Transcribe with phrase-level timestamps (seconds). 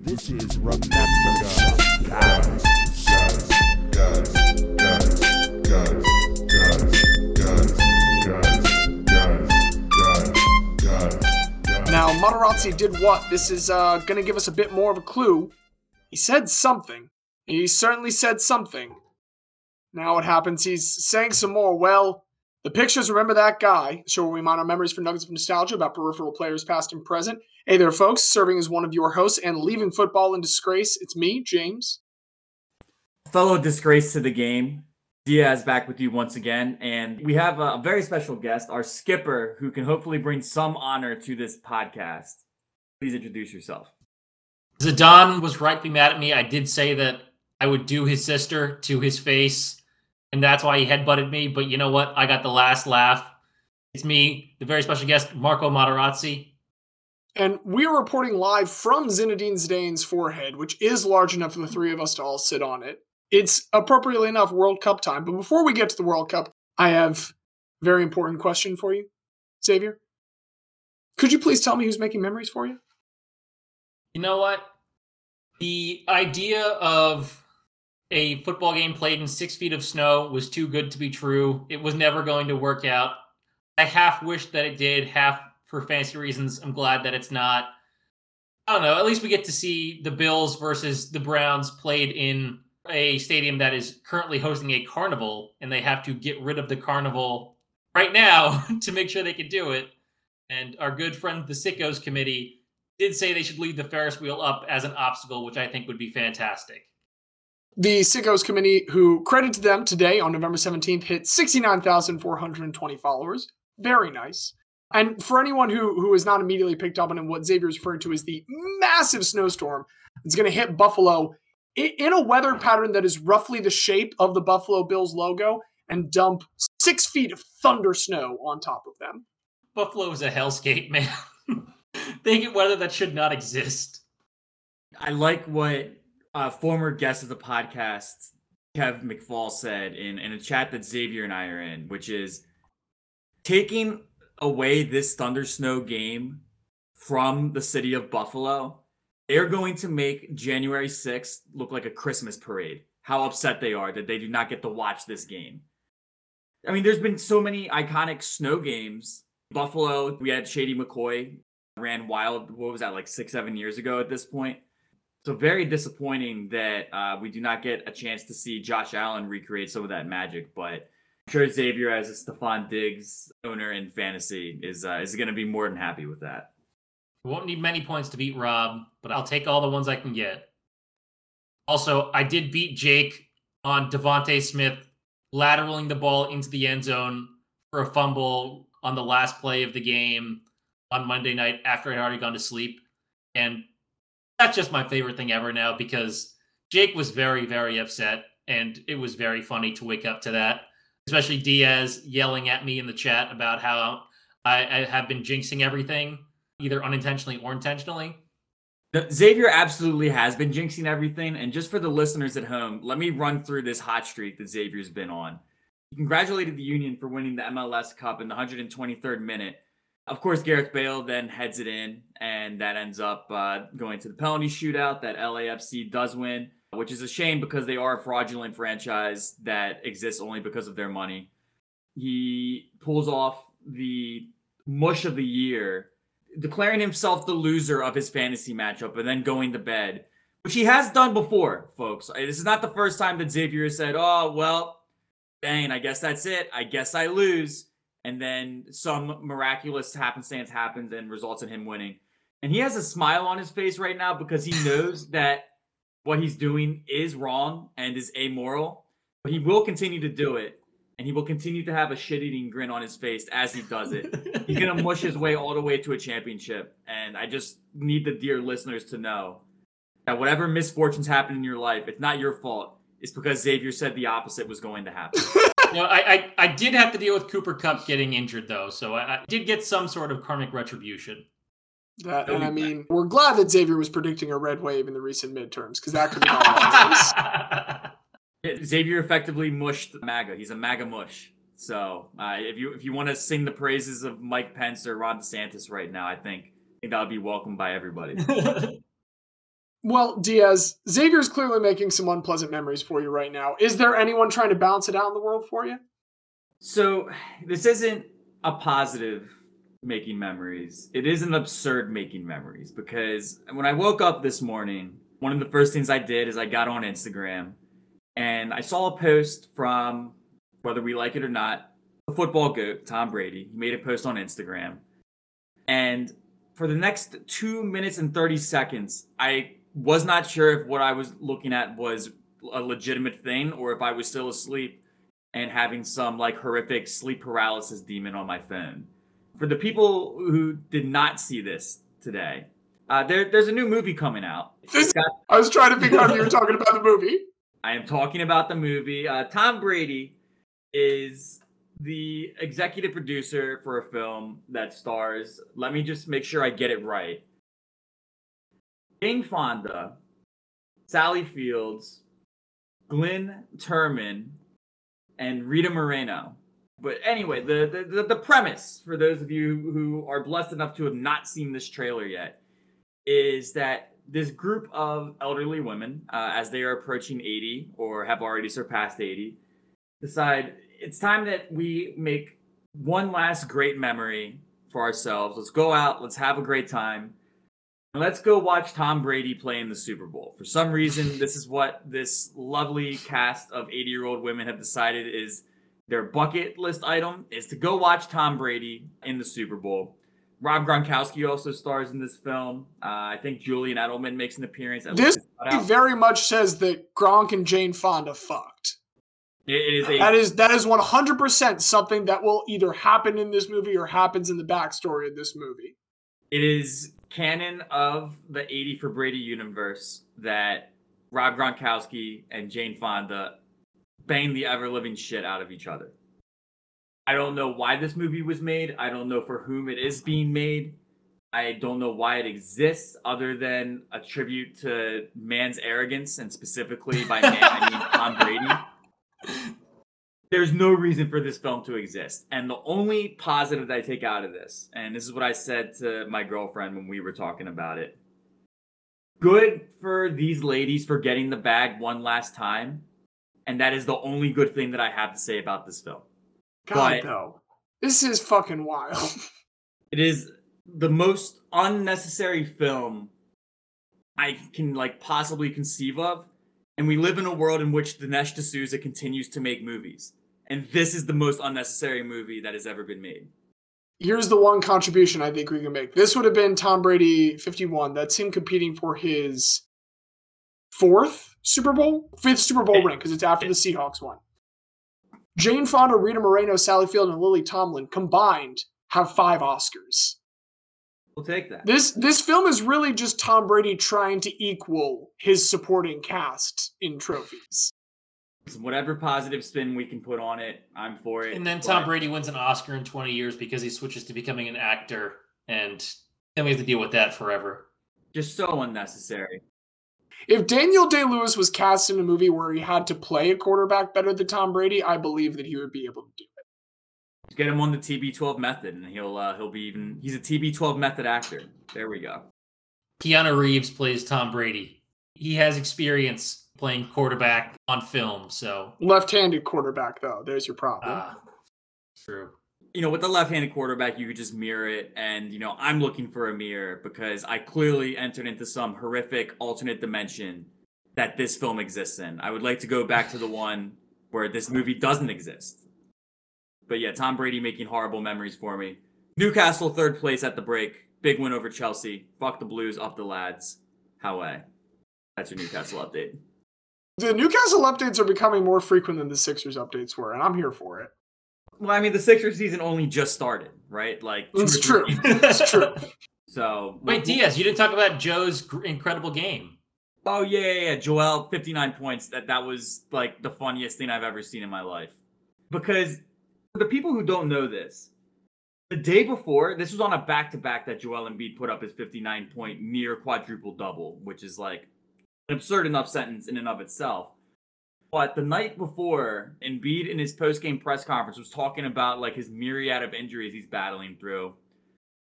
[0.00, 2.08] This is Remember Guys.
[2.08, 2.62] Guys.
[11.90, 13.24] Now, Materazzi did what?
[13.30, 15.50] This is uh, going to give us a bit more of a clue.
[16.10, 17.10] He said something.
[17.46, 18.96] He certainly said something.
[19.92, 20.64] Now, it happens?
[20.64, 21.78] He's saying some more.
[21.78, 22.24] Well,
[22.64, 24.02] the pictures remember that guy.
[24.06, 27.04] Show where we mine our memories for nuggets of nostalgia about peripheral players past and
[27.04, 27.38] present.
[27.66, 28.22] Hey there, folks.
[28.22, 30.98] Serving as one of your hosts and leaving football in disgrace.
[31.00, 32.00] It's me, James.
[33.30, 34.84] fellow disgrace to the game.
[35.26, 39.56] Diaz back with you once again, and we have a very special guest, our skipper,
[39.58, 42.34] who can hopefully bring some honor to this podcast.
[43.00, 43.90] Please introduce yourself.
[44.82, 46.34] Zidane was rightly mad at me.
[46.34, 47.22] I did say that
[47.58, 49.80] I would do his sister to his face,
[50.34, 51.46] and that's why he headbutted me.
[51.46, 52.12] But you know what?
[52.16, 53.24] I got the last laugh.
[53.94, 56.54] It's me, the very special guest, Marco Materazzi.
[57.36, 61.68] And we are reporting live from Zinedine Zidane's forehead, which is large enough for the
[61.68, 62.98] three of us to all sit on it.
[63.30, 65.24] It's appropriately enough World Cup time.
[65.24, 67.32] But before we get to the World Cup, I have
[67.80, 69.06] a very important question for you,
[69.64, 70.00] Xavier.
[71.16, 72.78] Could you please tell me who's making memories for you?
[74.14, 74.58] You know what?
[75.60, 77.43] The idea of
[78.14, 81.66] a football game played in six feet of snow was too good to be true.
[81.68, 83.12] It was never going to work out.
[83.76, 86.60] I half wish that it did, half for fantasy reasons.
[86.60, 87.70] I'm glad that it's not.
[88.66, 88.96] I don't know.
[88.96, 93.58] At least we get to see the Bills versus the Browns played in a stadium
[93.58, 97.56] that is currently hosting a carnival, and they have to get rid of the carnival
[97.94, 99.88] right now to make sure they can do it.
[100.50, 102.60] And our good friend, the Sickos Committee,
[102.98, 105.88] did say they should leave the Ferris wheel up as an obstacle, which I think
[105.88, 106.84] would be fantastic.
[107.76, 113.48] The Sickos Committee, who credit to them today on November 17th, hit 69,420 followers.
[113.78, 114.54] Very nice.
[114.92, 118.00] And for anyone who, who is not immediately picked up on what Xavier is referring
[118.00, 118.44] to as the
[118.78, 119.86] massive snowstorm
[120.22, 121.34] that's going to hit Buffalo
[121.74, 126.12] in a weather pattern that is roughly the shape of the Buffalo Bills logo and
[126.12, 126.44] dump
[126.78, 129.26] six feet of thunder snow on top of them.
[129.74, 131.08] Buffalo is a hellscape, man.
[132.22, 134.02] they get weather that should not exist.
[134.96, 135.92] I like what
[136.34, 138.30] uh, former guest of the podcast,
[138.76, 142.44] Kev McFall, said in, in a chat that Xavier and I are in, which is
[143.44, 144.02] taking
[144.38, 146.40] away this Thunder Snow game
[146.96, 148.80] from the city of Buffalo,
[149.28, 152.82] they're going to make January 6th look like a Christmas parade.
[153.02, 155.60] How upset they are that they do not get to watch this game.
[156.66, 159.24] I mean, there's been so many iconic snow games.
[159.50, 161.38] Buffalo, we had Shady McCoy
[161.76, 162.50] ran wild.
[162.50, 164.58] What was that, like six, seven years ago at this point?
[165.24, 169.26] So very disappointing that uh, we do not get a chance to see Josh Allen
[169.26, 170.54] recreate some of that magic.
[170.54, 170.90] But
[171.26, 175.34] I'm sure Xavier, as a Stefon Diggs owner in fantasy, is uh, is going to
[175.34, 176.50] be more than happy with that.
[177.24, 180.12] Won't need many points to beat Rob, but I'll take all the ones I can
[180.12, 180.50] get.
[181.66, 183.30] Also, I did beat Jake
[183.64, 184.76] on DeVonta Smith
[185.34, 187.28] lateraling the ball into the end zone
[187.70, 190.42] for a fumble on the last play of the game
[190.90, 192.80] on Monday night after I'd already gone to sleep.
[193.34, 193.64] And
[194.38, 196.34] that's just my favorite thing ever now because
[196.70, 198.24] Jake was very, very upset.
[198.46, 200.62] And it was very funny to wake up to that,
[201.06, 204.02] especially Diaz yelling at me in the chat about how
[204.44, 206.18] I, I have been jinxing everything,
[206.60, 208.16] either unintentionally or intentionally.
[209.10, 211.36] Xavier absolutely has been jinxing everything.
[211.36, 214.48] And just for the listeners at home, let me run through this hot streak that
[214.48, 215.40] Xavier's been on.
[215.90, 219.56] He congratulated the Union for winning the MLS Cup in the 123rd minute.
[220.06, 224.08] Of course, Gareth Bale then heads it in, and that ends up uh, going to
[224.08, 228.02] the penalty shootout that LAFC does win, which is a shame because they are a
[228.02, 231.30] fraudulent franchise that exists only because of their money.
[231.94, 234.28] He pulls off the
[234.66, 235.90] mush of the year
[236.38, 240.06] declaring himself the loser of his fantasy matchup and then going to bed,
[240.42, 242.10] which he has done before, folks.
[242.14, 244.80] This is not the first time that Xavier said, "Oh well,
[245.42, 246.50] dang, I guess that's it.
[246.52, 247.66] I guess I lose,"
[248.04, 251.96] and then some miraculous happenstance happens and results in him winning.
[252.42, 255.46] And he has a smile on his face right now because he knows that
[256.04, 258.84] what he's doing is wrong and is amoral,
[259.22, 260.60] but he will continue to do it.
[260.96, 263.90] And he will continue to have a shit-eating grin on his face as he does
[263.92, 266.76] it he's gonna mush his way all the way to a championship.
[266.86, 269.38] And I just need the dear listeners to know
[270.06, 272.76] that whatever misfortunes happen in your life, it's not your fault.
[273.00, 275.20] It's because Xavier said the opposite was going to happen.
[275.74, 278.70] You know, I, I I did have to deal with Cooper Kupp getting injured though,
[278.70, 281.24] so I, I did get some sort of karmic retribution.
[281.98, 285.00] That, and I mean, we're glad that Xavier was predicting a red wave in the
[285.00, 287.90] recent midterms because that could have gone
[288.64, 290.36] Xavier effectively mushed MAGA.
[290.36, 291.32] He's a MAGA mush.
[291.56, 294.98] So uh, if you if you want to sing the praises of Mike Pence or
[294.98, 298.16] Ron DeSantis right now, I think I think that would be welcomed by everybody.
[299.84, 303.54] Well, Diaz, Xavier's clearly making some unpleasant memories for you right now.
[303.60, 305.76] Is there anyone trying to balance it out in the world for you?
[306.58, 307.10] So
[307.46, 308.06] this isn't
[308.42, 309.30] a positive
[309.82, 310.88] making memories.
[310.94, 315.38] It is an absurd making memories because when I woke up this morning, one of
[315.38, 317.52] the first things I did is I got on Instagram
[318.16, 320.12] and I saw a post from
[320.62, 321.72] whether we like it or not,
[322.08, 323.50] the football goat, Tom Brady.
[323.52, 324.78] He made a post on Instagram.
[325.68, 326.10] And
[326.54, 330.92] for the next two minutes and 30 seconds, I was not sure if what I
[330.92, 332.10] was looking at was
[332.52, 334.82] a legitimate thing or if I was still asleep
[335.32, 338.86] and having some like horrific sleep paralysis demon on my phone.
[339.38, 342.46] For the people who did not see this today,
[342.88, 344.52] uh, there, there's a new movie coming out.
[344.72, 347.18] This- got- I was trying to figure out if you were talking about the movie.
[347.64, 349.08] I am talking about the movie.
[349.08, 350.14] Uh, Tom Brady
[350.74, 351.40] is
[351.80, 355.40] the executive producer for a film that stars.
[355.56, 357.24] Let me just make sure I get it right.
[359.04, 359.98] Jane Fonda,
[360.86, 362.04] Sally Fields,
[362.88, 364.28] Glynn Turman,
[365.18, 366.36] and Rita Moreno.
[366.80, 370.84] But anyway, the, the, the, premise for those of you who are blessed enough to
[370.84, 372.40] have not seen this trailer yet
[373.04, 378.22] is that this group of elderly women, uh, as they are approaching 80 or have
[378.22, 379.36] already surpassed 80,
[380.00, 382.38] decide it's time that we make
[382.72, 384.40] one last great memory
[384.72, 385.36] for ourselves.
[385.36, 387.12] Let's go out, let's have a great time.
[387.96, 390.34] Let's go watch Tom Brady play in the Super Bowl.
[390.36, 394.58] For some reason, this is what this lovely cast of 80 year old women have
[394.58, 395.42] decided is
[395.86, 399.96] their bucket list item is to go watch Tom Brady in the Super Bowl.
[400.40, 402.66] Rob Gronkowski also stars in this film.
[402.82, 404.84] Uh, I think Julian Edelman makes an appearance.
[404.84, 408.78] This least it's cut He very much says that Gronk and Jane Fonda fucked.
[409.46, 412.72] It- it is a That is that is one hundred percent something that will either
[412.72, 415.76] happen in this movie or happens in the backstory of this movie.
[416.30, 420.72] it is canon of the 80 for Brady universe that
[421.10, 423.36] Rob Gronkowski and Jane Fonda
[424.06, 425.92] bang the ever living shit out of each other.
[427.06, 428.74] I don't know why this movie was made.
[428.78, 430.74] I don't know for whom it is being made.
[431.32, 437.04] I don't know why it exists other than a tribute to man's arrogance and specifically
[437.04, 438.60] by man I mean Tom Brady.
[440.34, 442.26] There's no reason for this film to exist.
[442.32, 445.30] And the only positive that I take out of this, and this is what I
[445.30, 447.96] said to my girlfriend when we were talking about it.
[449.20, 452.82] Good for these ladies for getting the bag one last time.
[453.46, 456.02] And that is the only good thing that I have to say about this film.
[456.66, 457.40] God But- though,
[457.80, 458.98] this is fucking wild.
[459.92, 460.32] It is
[460.66, 463.10] the most unnecessary film
[464.18, 466.26] I can like possibly conceive of.
[466.76, 470.12] And we live in a world in which Dinesh D'Souza continues to make movies.
[470.54, 473.26] And this is the most unnecessary movie that has ever been made.
[473.98, 475.96] Here's the one contribution I think we can make.
[475.96, 477.92] This would have been Tom Brady 51.
[477.92, 479.62] That's him competing for his
[480.70, 484.18] fourth Super Bowl, fifth Super Bowl ring because it's after the Seahawks one.
[485.36, 488.58] Jane Fonda, Rita Moreno, Sally Field, and Lily Tomlin combined
[488.90, 490.18] have five Oscars.
[491.16, 491.66] We'll take that.
[491.66, 497.00] This this film is really just Tom Brady trying to equal his supporting cast in
[497.00, 497.72] trophies.
[498.60, 501.36] Whatever positive spin we can put on it, I'm for it.
[501.36, 504.12] And then Tom but Brady wins an Oscar in 20 years because he switches to
[504.12, 505.16] becoming an actor,
[505.48, 505.84] and
[506.36, 507.68] then we have to deal with that forever.
[508.12, 509.40] Just so unnecessary.
[510.28, 513.36] If Daniel Day Lewis was cast in a movie where he had to play a
[513.36, 517.36] quarterback better than Tom Brady, I believe that he would be able to do it.
[517.36, 519.98] Get him on the TB12 method, and he'll uh, he'll be even.
[520.02, 521.42] He's a TB12 method actor.
[521.72, 522.22] There we go.
[523.02, 524.82] Keanu Reeves plays Tom Brady.
[525.14, 530.22] He has experience playing quarterback on film, so Left-handed quarterback, though.
[530.24, 530.90] There's your problem.
[530.92, 531.14] uh,
[532.04, 532.30] true.
[532.74, 535.80] you know, with the left-handed quarterback, you could just mirror it, and you know, I'm
[535.80, 540.46] looking for a mirror because I clearly entered into some horrific alternate dimension
[540.96, 542.20] that this film exists in.
[542.20, 543.72] I would like to go back to the one
[544.10, 545.60] where this movie doesn't exist.
[546.68, 548.78] But yeah, Tom Brady making horrible memories for me.
[549.16, 552.06] Newcastle third place at the break, big win over Chelsea.
[552.18, 553.58] Fuck the Blues, up the lads.
[553.98, 554.42] How way?
[555.16, 556.16] That's your Newcastle update.
[556.98, 560.52] The Newcastle updates are becoming more frequent than the Sixers updates were, and I'm here
[560.52, 560.90] for it.
[561.58, 564.02] Well, I mean, the Sixers season only just started, right?
[564.02, 564.86] Like two It's true.
[564.86, 565.20] three games.
[565.24, 565.74] It's true.
[566.28, 569.58] So Wait, Diaz, you didn't talk about Joe's incredible game.
[570.06, 570.76] Oh yeah, yeah, yeah.
[570.76, 572.08] Joel, 59 points.
[572.08, 574.92] That that was like the funniest thing I've ever seen in my life.
[575.50, 575.98] Because
[576.52, 577.90] for the people who don't know this,
[578.70, 582.30] the day before, this was on a back-to-back that Joel Embiid put up his 59
[582.34, 584.66] point near quadruple double, which is like
[585.28, 587.10] an absurd enough sentence in and of itself.
[587.90, 592.28] But the night before, Embiid in his post-game press conference was talking about like his
[592.28, 594.34] myriad of injuries he's battling through.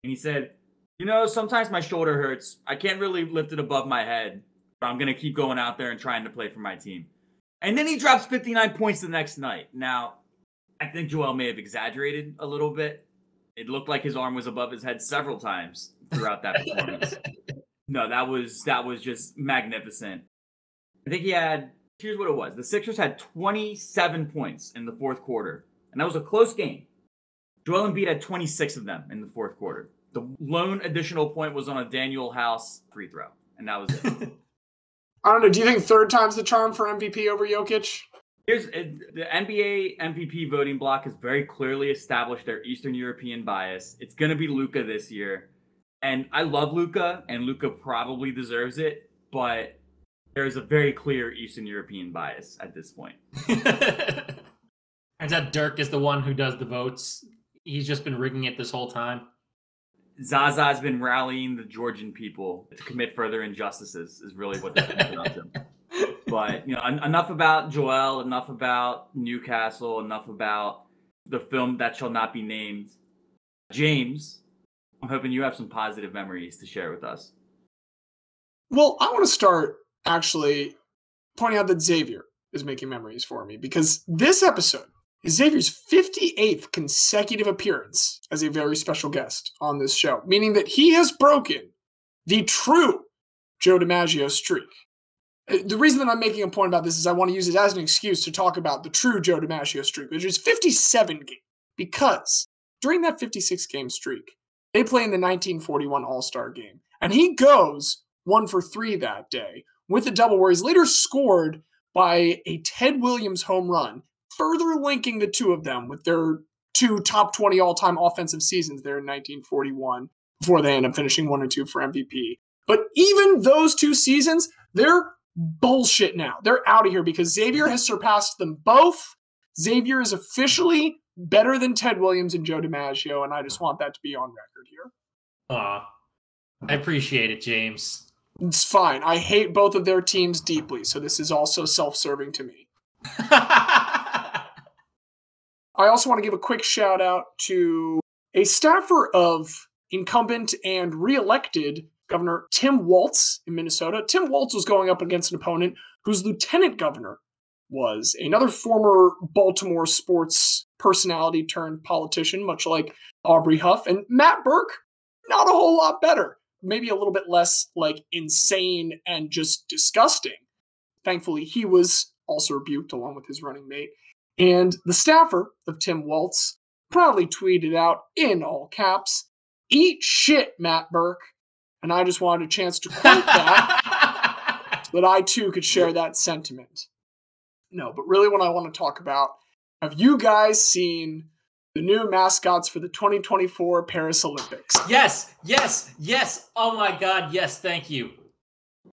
[0.04, 0.52] And he said,
[1.00, 2.58] you know, sometimes my shoulder hurts.
[2.68, 4.44] I can't really lift it above my head.
[4.80, 7.08] But I'm going to keep going out there and trying to play for my team.
[7.62, 9.70] And then he drops 59 points the next night.
[9.74, 10.16] Now,
[10.80, 13.06] I think Joel may have exaggerated a little bit.
[13.56, 17.16] It looked like his arm was above his head several times throughout that performance.
[17.88, 20.24] No, that was that was just magnificent.
[21.06, 22.56] I think he had here's what it was.
[22.56, 26.88] The Sixers had 27 points in the fourth quarter, and that was a close game.
[27.66, 29.90] Joel Embiid had 26 of them in the fourth quarter.
[30.14, 33.28] The lone additional point was on a Danuel House free throw,
[33.58, 34.30] and that was it.
[35.24, 35.50] I don't know.
[35.50, 38.02] Do you think third time's the charm for MVP over Jokic?
[38.46, 43.98] Here's the NBA MVP voting block has very clearly established their Eastern European bias.
[44.00, 45.50] It's going to be Luka this year,
[46.02, 49.80] and I love Luka, and Luka probably deserves it, but
[50.34, 53.16] there's a very clear Eastern European bias at this point.
[53.48, 57.26] Turns out Dirk is the one who does the votes.
[57.64, 59.22] He's just been rigging it this whole time.
[60.24, 64.22] Zaza has been rallying the Georgian people to commit further injustices.
[64.22, 65.52] Is really what this is about him.
[66.28, 68.20] But you know, en- enough about Joel.
[68.20, 70.00] Enough about Newcastle.
[70.00, 70.86] Enough about
[71.28, 72.90] the film that shall not be named.
[73.72, 74.42] James,
[75.06, 77.32] I'm hoping you have some positive memories to share with us.
[78.72, 80.76] Well, I want to start actually
[81.38, 84.88] pointing out that Xavier is making memories for me because this episode
[85.24, 90.70] is Xavier's 58th consecutive appearance as a very special guest on this show, meaning that
[90.70, 91.70] he has broken
[92.26, 93.02] the true
[93.60, 94.70] Joe DiMaggio streak.
[95.48, 97.48] Uh, The reason that I'm making a point about this is I want to use
[97.48, 101.18] it as an excuse to talk about the true Joe DiMaggio streak, which is 57
[101.18, 101.42] games,
[101.78, 102.48] because
[102.82, 104.32] during that 56 game streak,
[104.76, 109.30] they play in the 1941 All Star game, and he goes one for three that
[109.30, 111.64] day with a double where he's later scored
[111.94, 114.04] by a Ted Williams home run,
[114.36, 116.40] further linking the two of them with their
[116.74, 120.10] two top 20 all time offensive seasons there in 1941
[120.42, 122.38] before they end up finishing one and two for MVP.
[122.68, 126.36] But even those two seasons, they're bullshit now.
[126.44, 129.16] They're out of here because Xavier has surpassed them both.
[129.58, 133.94] Xavier is officially better than Ted Williams and Joe DiMaggio, and I just want that
[133.94, 134.92] to be on record here.
[135.50, 135.90] Aw.
[136.68, 138.12] I appreciate it, James.
[138.42, 139.04] It's fine.
[139.04, 142.68] I hate both of their teams deeply, so this is also self serving to me.
[145.78, 148.00] I also want to give a quick shout out to
[148.34, 154.04] a staffer of incumbent and re-elected Governor Tim Walz in Minnesota.
[154.08, 157.20] Tim Walz was going up against an opponent whose lieutenant governor
[157.76, 163.86] was another former Baltimore sports personality turned politician, much like Aubrey Huff.
[163.86, 164.70] And Matt Birk,
[165.30, 166.38] not a whole lot better.
[166.64, 170.34] Maybe a little bit less like insane and just disgusting.
[171.04, 173.90] Thankfully, he was also rebuked along with his running mate.
[174.38, 176.58] And the staffer of Tim Walz
[176.92, 179.30] proudly tweeted out in all caps,
[179.70, 181.20] Eat shit, Matt Birk.
[181.84, 185.94] And I just wanted a chance to quote that so that I too could share
[185.94, 186.88] that sentiment.
[187.76, 189.32] No, but really, what I want to talk about
[189.82, 191.26] have you guys seen
[191.76, 194.78] the new mascots for the 2024 Paris Olympics?
[194.90, 196.50] yes, yes, yes.
[196.56, 198.12] Oh my god, yes, thank you.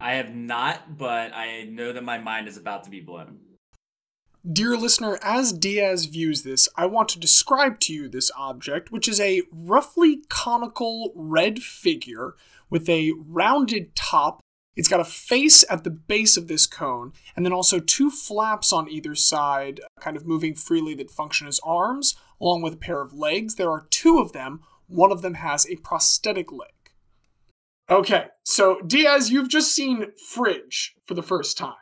[0.01, 3.39] I have not, but I know that my mind is about to be blown.
[4.51, 9.07] Dear listener, as Diaz views this, I want to describe to you this object, which
[9.07, 12.35] is a roughly conical red figure
[12.69, 14.42] with a rounded top.
[14.75, 18.73] It's got a face at the base of this cone, and then also two flaps
[18.73, 23.03] on either side, kind of moving freely that function as arms, along with a pair
[23.03, 23.57] of legs.
[23.57, 24.61] There are two of them.
[24.87, 26.71] One of them has a prosthetic leg.
[27.91, 31.75] Okay, so Diaz, you've just seen Phryge for the first time.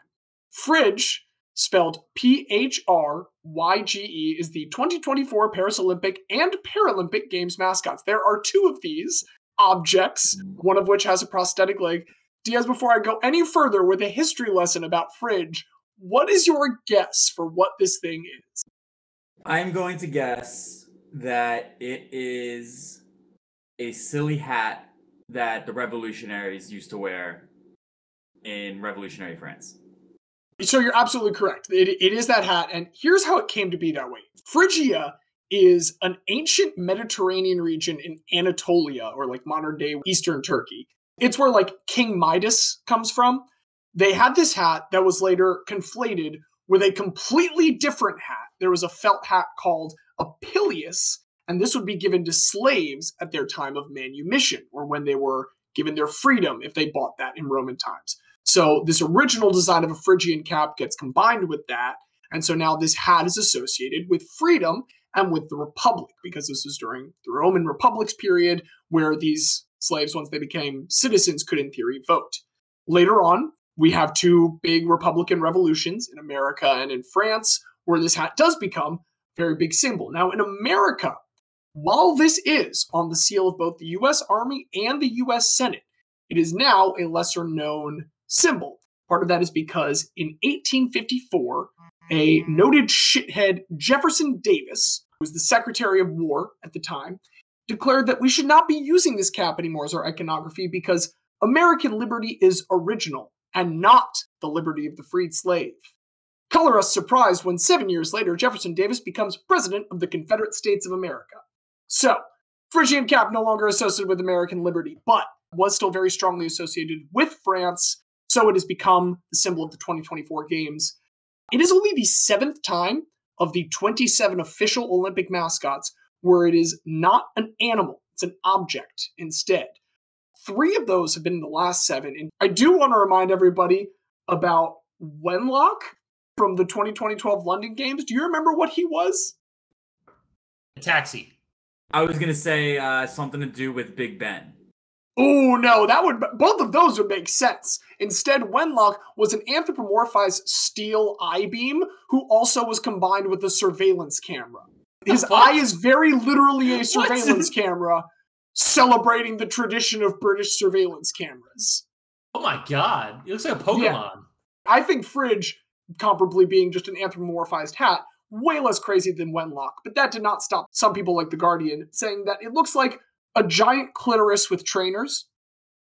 [0.52, 1.18] Phryge
[1.54, 7.58] spelled P H R Y G E, is the 2024 Paris Olympic and Paralympic Games
[7.58, 8.02] mascots.
[8.04, 9.24] There are two of these
[9.58, 12.06] objects, one of which has a prosthetic leg.
[12.44, 15.64] Diaz, before I go any further with a history lesson about Phryge,
[15.98, 18.64] what is your guess for what this thing is?
[19.44, 23.02] I'm going to guess that it is
[23.78, 24.88] a silly hat
[25.28, 27.48] that the revolutionaries used to wear
[28.44, 29.76] in revolutionary France.
[30.60, 31.68] So you're absolutely correct.
[31.70, 34.20] It, it is that hat, and here's how it came to be that way.
[34.44, 35.14] Phrygia
[35.50, 40.86] is an ancient Mediterranean region in Anatolia, or like modern day Eastern Turkey.
[41.20, 43.42] It's where like King Midas comes from.
[43.94, 46.36] They had this hat that was later conflated
[46.68, 48.48] with a completely different hat.
[48.60, 53.12] There was a felt hat called a pileus, and this would be given to slaves
[53.20, 57.18] at their time of manumission, or when they were given their freedom if they bought
[57.18, 58.16] that in Roman times.
[58.44, 61.94] So this original design of a Phrygian cap gets combined with that,
[62.30, 64.84] and so now this hat is associated with freedom
[65.14, 70.14] and with the Republic, because this was during the Roman Republic's period where these slaves,
[70.14, 72.38] once they became citizens, could in theory vote.
[72.86, 78.14] Later on, we have two big Republican revolutions in America and in France, where this
[78.14, 79.00] hat does become
[79.38, 80.10] a very big symbol.
[80.10, 81.14] Now, in America,
[81.72, 85.82] while this is on the seal of both the US Army and the US Senate,
[86.28, 88.78] it is now a lesser known symbol.
[89.08, 91.68] Part of that is because in 1854,
[92.12, 97.18] a noted shithead Jefferson Davis, who was the Secretary of War at the time,
[97.70, 101.92] declared that we should not be using this cap anymore as our iconography because American
[101.92, 104.08] liberty is original and not
[104.40, 105.74] the liberty of the freed slave.
[106.50, 110.84] Color us surprised when seven years later Jefferson Davis becomes President of the Confederate States
[110.84, 111.36] of America.
[111.86, 112.16] So,
[112.72, 117.38] Phrygian cap no longer associated with American liberty, but was still very strongly associated with
[117.44, 120.98] France, so it has become the symbol of the 2024 Games.
[121.52, 123.02] It is only the seventh time
[123.38, 129.10] of the 27 official Olympic mascots where it is not an animal, it's an object
[129.18, 129.68] instead.
[130.46, 132.14] Three of those have been in the last seven.
[132.18, 133.88] And I do want to remind everybody
[134.26, 135.80] about Wenlock
[136.36, 138.04] from the 2012 London Games.
[138.04, 139.34] Do you remember what he was?
[140.76, 141.34] A taxi.
[141.92, 144.52] I was gonna say uh, something to do with Big Ben.
[145.16, 147.80] Oh no, that would both of those would make sense.
[147.98, 154.20] Instead, Wenlock was an anthropomorphized steel eye beam who also was combined with a surveillance
[154.20, 154.62] camera.
[155.06, 158.04] His eye is very literally a surveillance camera,
[158.54, 161.86] celebrating the tradition of British surveillance cameras.
[162.34, 163.22] Oh my god.
[163.26, 163.82] It looks like a Pokemon.
[163.82, 164.08] Yeah.
[164.66, 165.54] I think Phryge,
[165.96, 170.42] comparably being just an anthropomorphized hat, way less crazy than Wenlock, but that did not
[170.42, 173.00] stop some people like The Guardian saying that it looks like
[173.34, 175.26] a giant clitoris with trainers.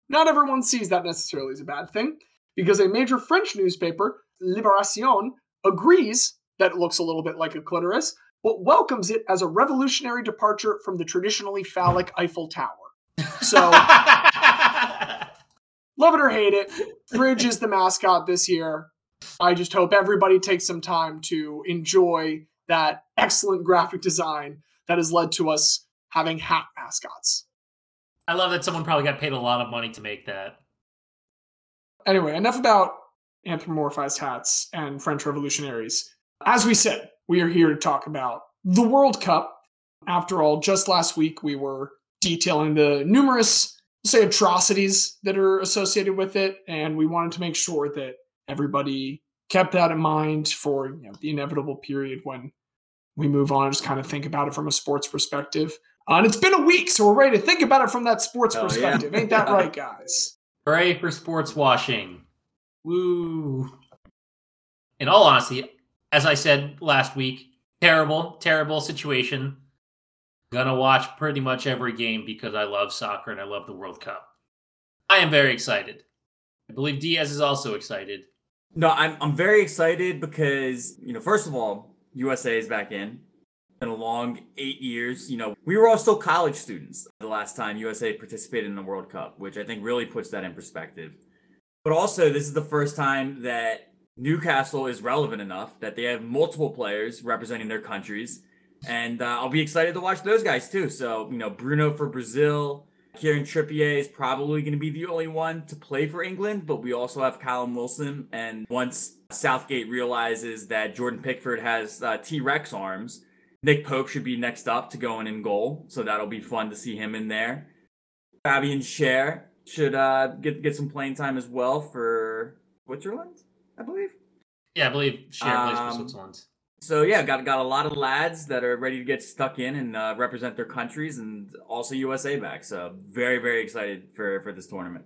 [0.08, 2.18] Not everyone sees that necessarily as a bad thing,
[2.56, 5.32] because a major French newspaper, Libération,
[5.66, 9.48] agrees that it looks a little bit like a clitoris, but welcomes it as a
[9.48, 12.70] revolutionary departure from the traditionally phallic Eiffel Tower.
[13.42, 13.58] So,
[15.98, 16.72] love it or hate it,
[17.14, 18.88] Phryge is the mascot this year.
[19.40, 25.12] I just hope everybody takes some time to enjoy that excellent graphic design that has
[25.12, 27.46] led to us having hat mascots.
[28.28, 30.58] I love that someone probably got paid a lot of money to make that.
[32.06, 32.94] Anyway, enough about
[33.46, 36.14] anthropomorphized hats and French revolutionaries.
[36.46, 39.56] As we said, we are here to talk about the World Cup.
[40.08, 46.18] After all, just last week we were detailing the numerous, say, atrocities that are associated
[46.18, 48.16] with it, and we wanted to make sure that
[48.48, 52.52] everybody kept that in mind for you know, the inevitable period when
[53.16, 55.78] we move on and just kind of think about it from a sports perspective.
[56.10, 58.22] Uh, and it's been a week, so we're ready to think about it from that
[58.22, 58.68] sports Oh, yeah.
[58.68, 59.14] perspective.
[59.14, 60.38] Ain't that right, guys?
[60.66, 62.22] Hooray for sports washing.
[62.84, 63.70] Woo.
[65.00, 65.70] In all honesty,
[66.12, 69.58] as I said last week, terrible, terrible situation.
[70.52, 74.02] Gonna watch pretty much every game because I love soccer and I love the World
[74.02, 74.28] Cup.
[75.10, 76.04] I am very excited.
[76.70, 78.26] I believe Diaz is also excited.
[78.76, 83.20] No, I'm I'm very excited because you know, first of all, USA is back in.
[83.80, 85.32] Been a long eight years.
[85.32, 88.84] You know, we were all still college students the last time USA participated in the
[88.84, 91.16] World Cup, which I think really puts that in perspective.
[91.84, 96.22] But also, this is the first time that Newcastle is relevant enough that they have
[96.22, 98.42] multiple players representing their countries,
[98.88, 100.90] and uh, I'll be excited to watch those guys too.
[100.90, 102.86] So, you know, Bruno for Brazil,
[103.18, 106.78] Kieran Trippier is probably going to be the only one to play for England, but
[106.78, 108.28] we also have Callum Wilson.
[108.32, 113.26] And once Southgate realizes that Jordan Pickford has uh, T Rex arms,
[113.64, 115.86] Nick Pope should be next up to go in goal.
[115.90, 117.68] So that'll be fun to see him in there.
[118.46, 122.56] Fabian Schär should uh, get get some playing time as well for
[122.86, 123.42] Switzerland,
[123.80, 124.10] I believe.
[124.76, 126.42] Yeah, I believe Schär plays for Um, Switzerland.
[126.82, 129.76] So yeah, got got a lot of lads that are ready to get stuck in
[129.76, 132.64] and uh, represent their countries, and also USA back.
[132.64, 135.06] So very very excited for for this tournament.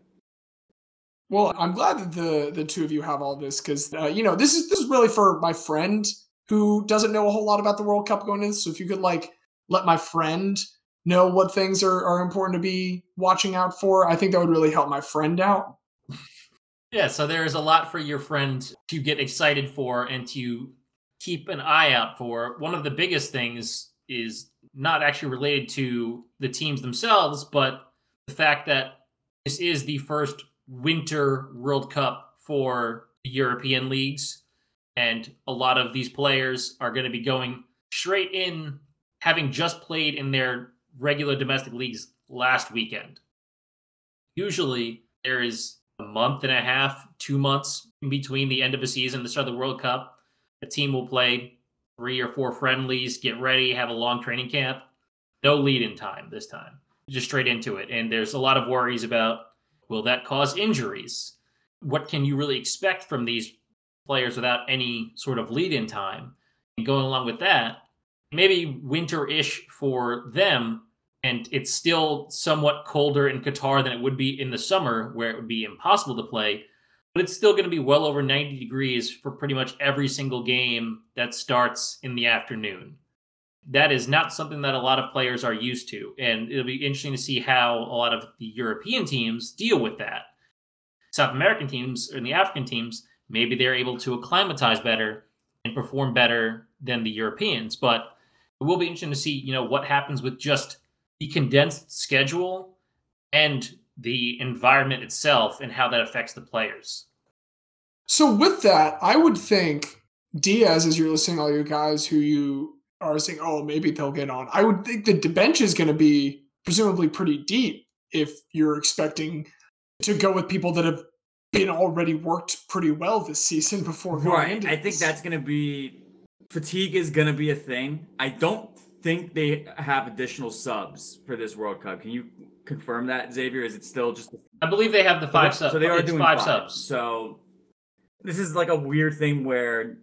[1.29, 4.21] Well, I'm glad that the the two of you have all this because uh, you
[4.23, 6.05] know this is this is really for my friend
[6.49, 8.53] who doesn't know a whole lot about the World Cup going in.
[8.53, 9.31] So if you could like
[9.69, 10.59] let my friend
[11.05, 14.49] know what things are, are important to be watching out for, I think that would
[14.49, 15.77] really help my friend out.
[16.93, 20.69] Yeah, so there's a lot for your friend to get excited for and to
[21.19, 22.55] keep an eye out for.
[22.59, 27.93] One of the biggest things is not actually related to the teams themselves, but
[28.27, 28.99] the fact that
[29.43, 34.43] this is the first winter World Cup for European leagues.
[34.95, 38.77] And a lot of these players are going to be going straight in,
[39.19, 43.19] having just played in their regular domestic leagues last weekend.
[44.35, 48.87] Usually, there is a month and a half, two months between the end of a
[48.87, 50.17] season the start of the World Cup.
[50.61, 51.57] A team will play
[51.97, 54.79] three or four friendlies, get ready, have a long training camp.
[55.43, 56.79] No lead in time this time,
[57.09, 57.89] just straight into it.
[57.91, 59.39] And there's a lot of worries about
[59.89, 61.33] will that cause injuries?
[61.83, 63.51] what can you really expect from these
[64.07, 66.33] players without any sort of lead in time?
[66.77, 67.77] And going along with that,
[68.31, 70.83] maybe winter ish for them.
[71.23, 75.29] And it's still somewhat colder in Qatar than it would be in the summer, where
[75.29, 76.65] it would be impossible to play.
[77.13, 80.43] But it's still going to be well over 90 degrees for pretty much every single
[80.43, 82.97] game that starts in the afternoon.
[83.69, 86.13] That is not something that a lot of players are used to.
[86.19, 89.97] And it'll be interesting to see how a lot of the European teams deal with
[89.99, 90.23] that.
[91.11, 95.25] South American teams and the African teams, maybe they're able to acclimatize better
[95.63, 97.75] and perform better than the Europeans.
[97.75, 98.17] But
[98.59, 100.77] it will be interesting to see, you know, what happens with just
[101.23, 102.77] the condensed schedule
[103.31, 107.05] and the environment itself and how that affects the players.
[108.07, 110.01] So with that, I would think
[110.35, 114.29] Diaz, as you're listening, all you guys who you are saying, oh, maybe they'll get
[114.29, 114.49] on.
[114.51, 119.47] I would think the bench is going to be presumably pretty deep if you're expecting
[120.01, 121.03] to go with people that have
[121.53, 124.65] been already worked pretty well this season before going Right.
[124.65, 126.03] I think that's going to be
[126.49, 128.07] fatigue is going to be a thing.
[128.19, 132.01] I don't think they have additional subs for this World Cup.
[132.01, 132.25] Can you
[132.65, 133.63] confirm that, Xavier?
[133.63, 135.73] Is it still just I believe they have the five subs.
[135.73, 136.85] So they are doing five, five, subs.
[136.85, 137.39] So
[138.21, 139.97] this is like a weird thing where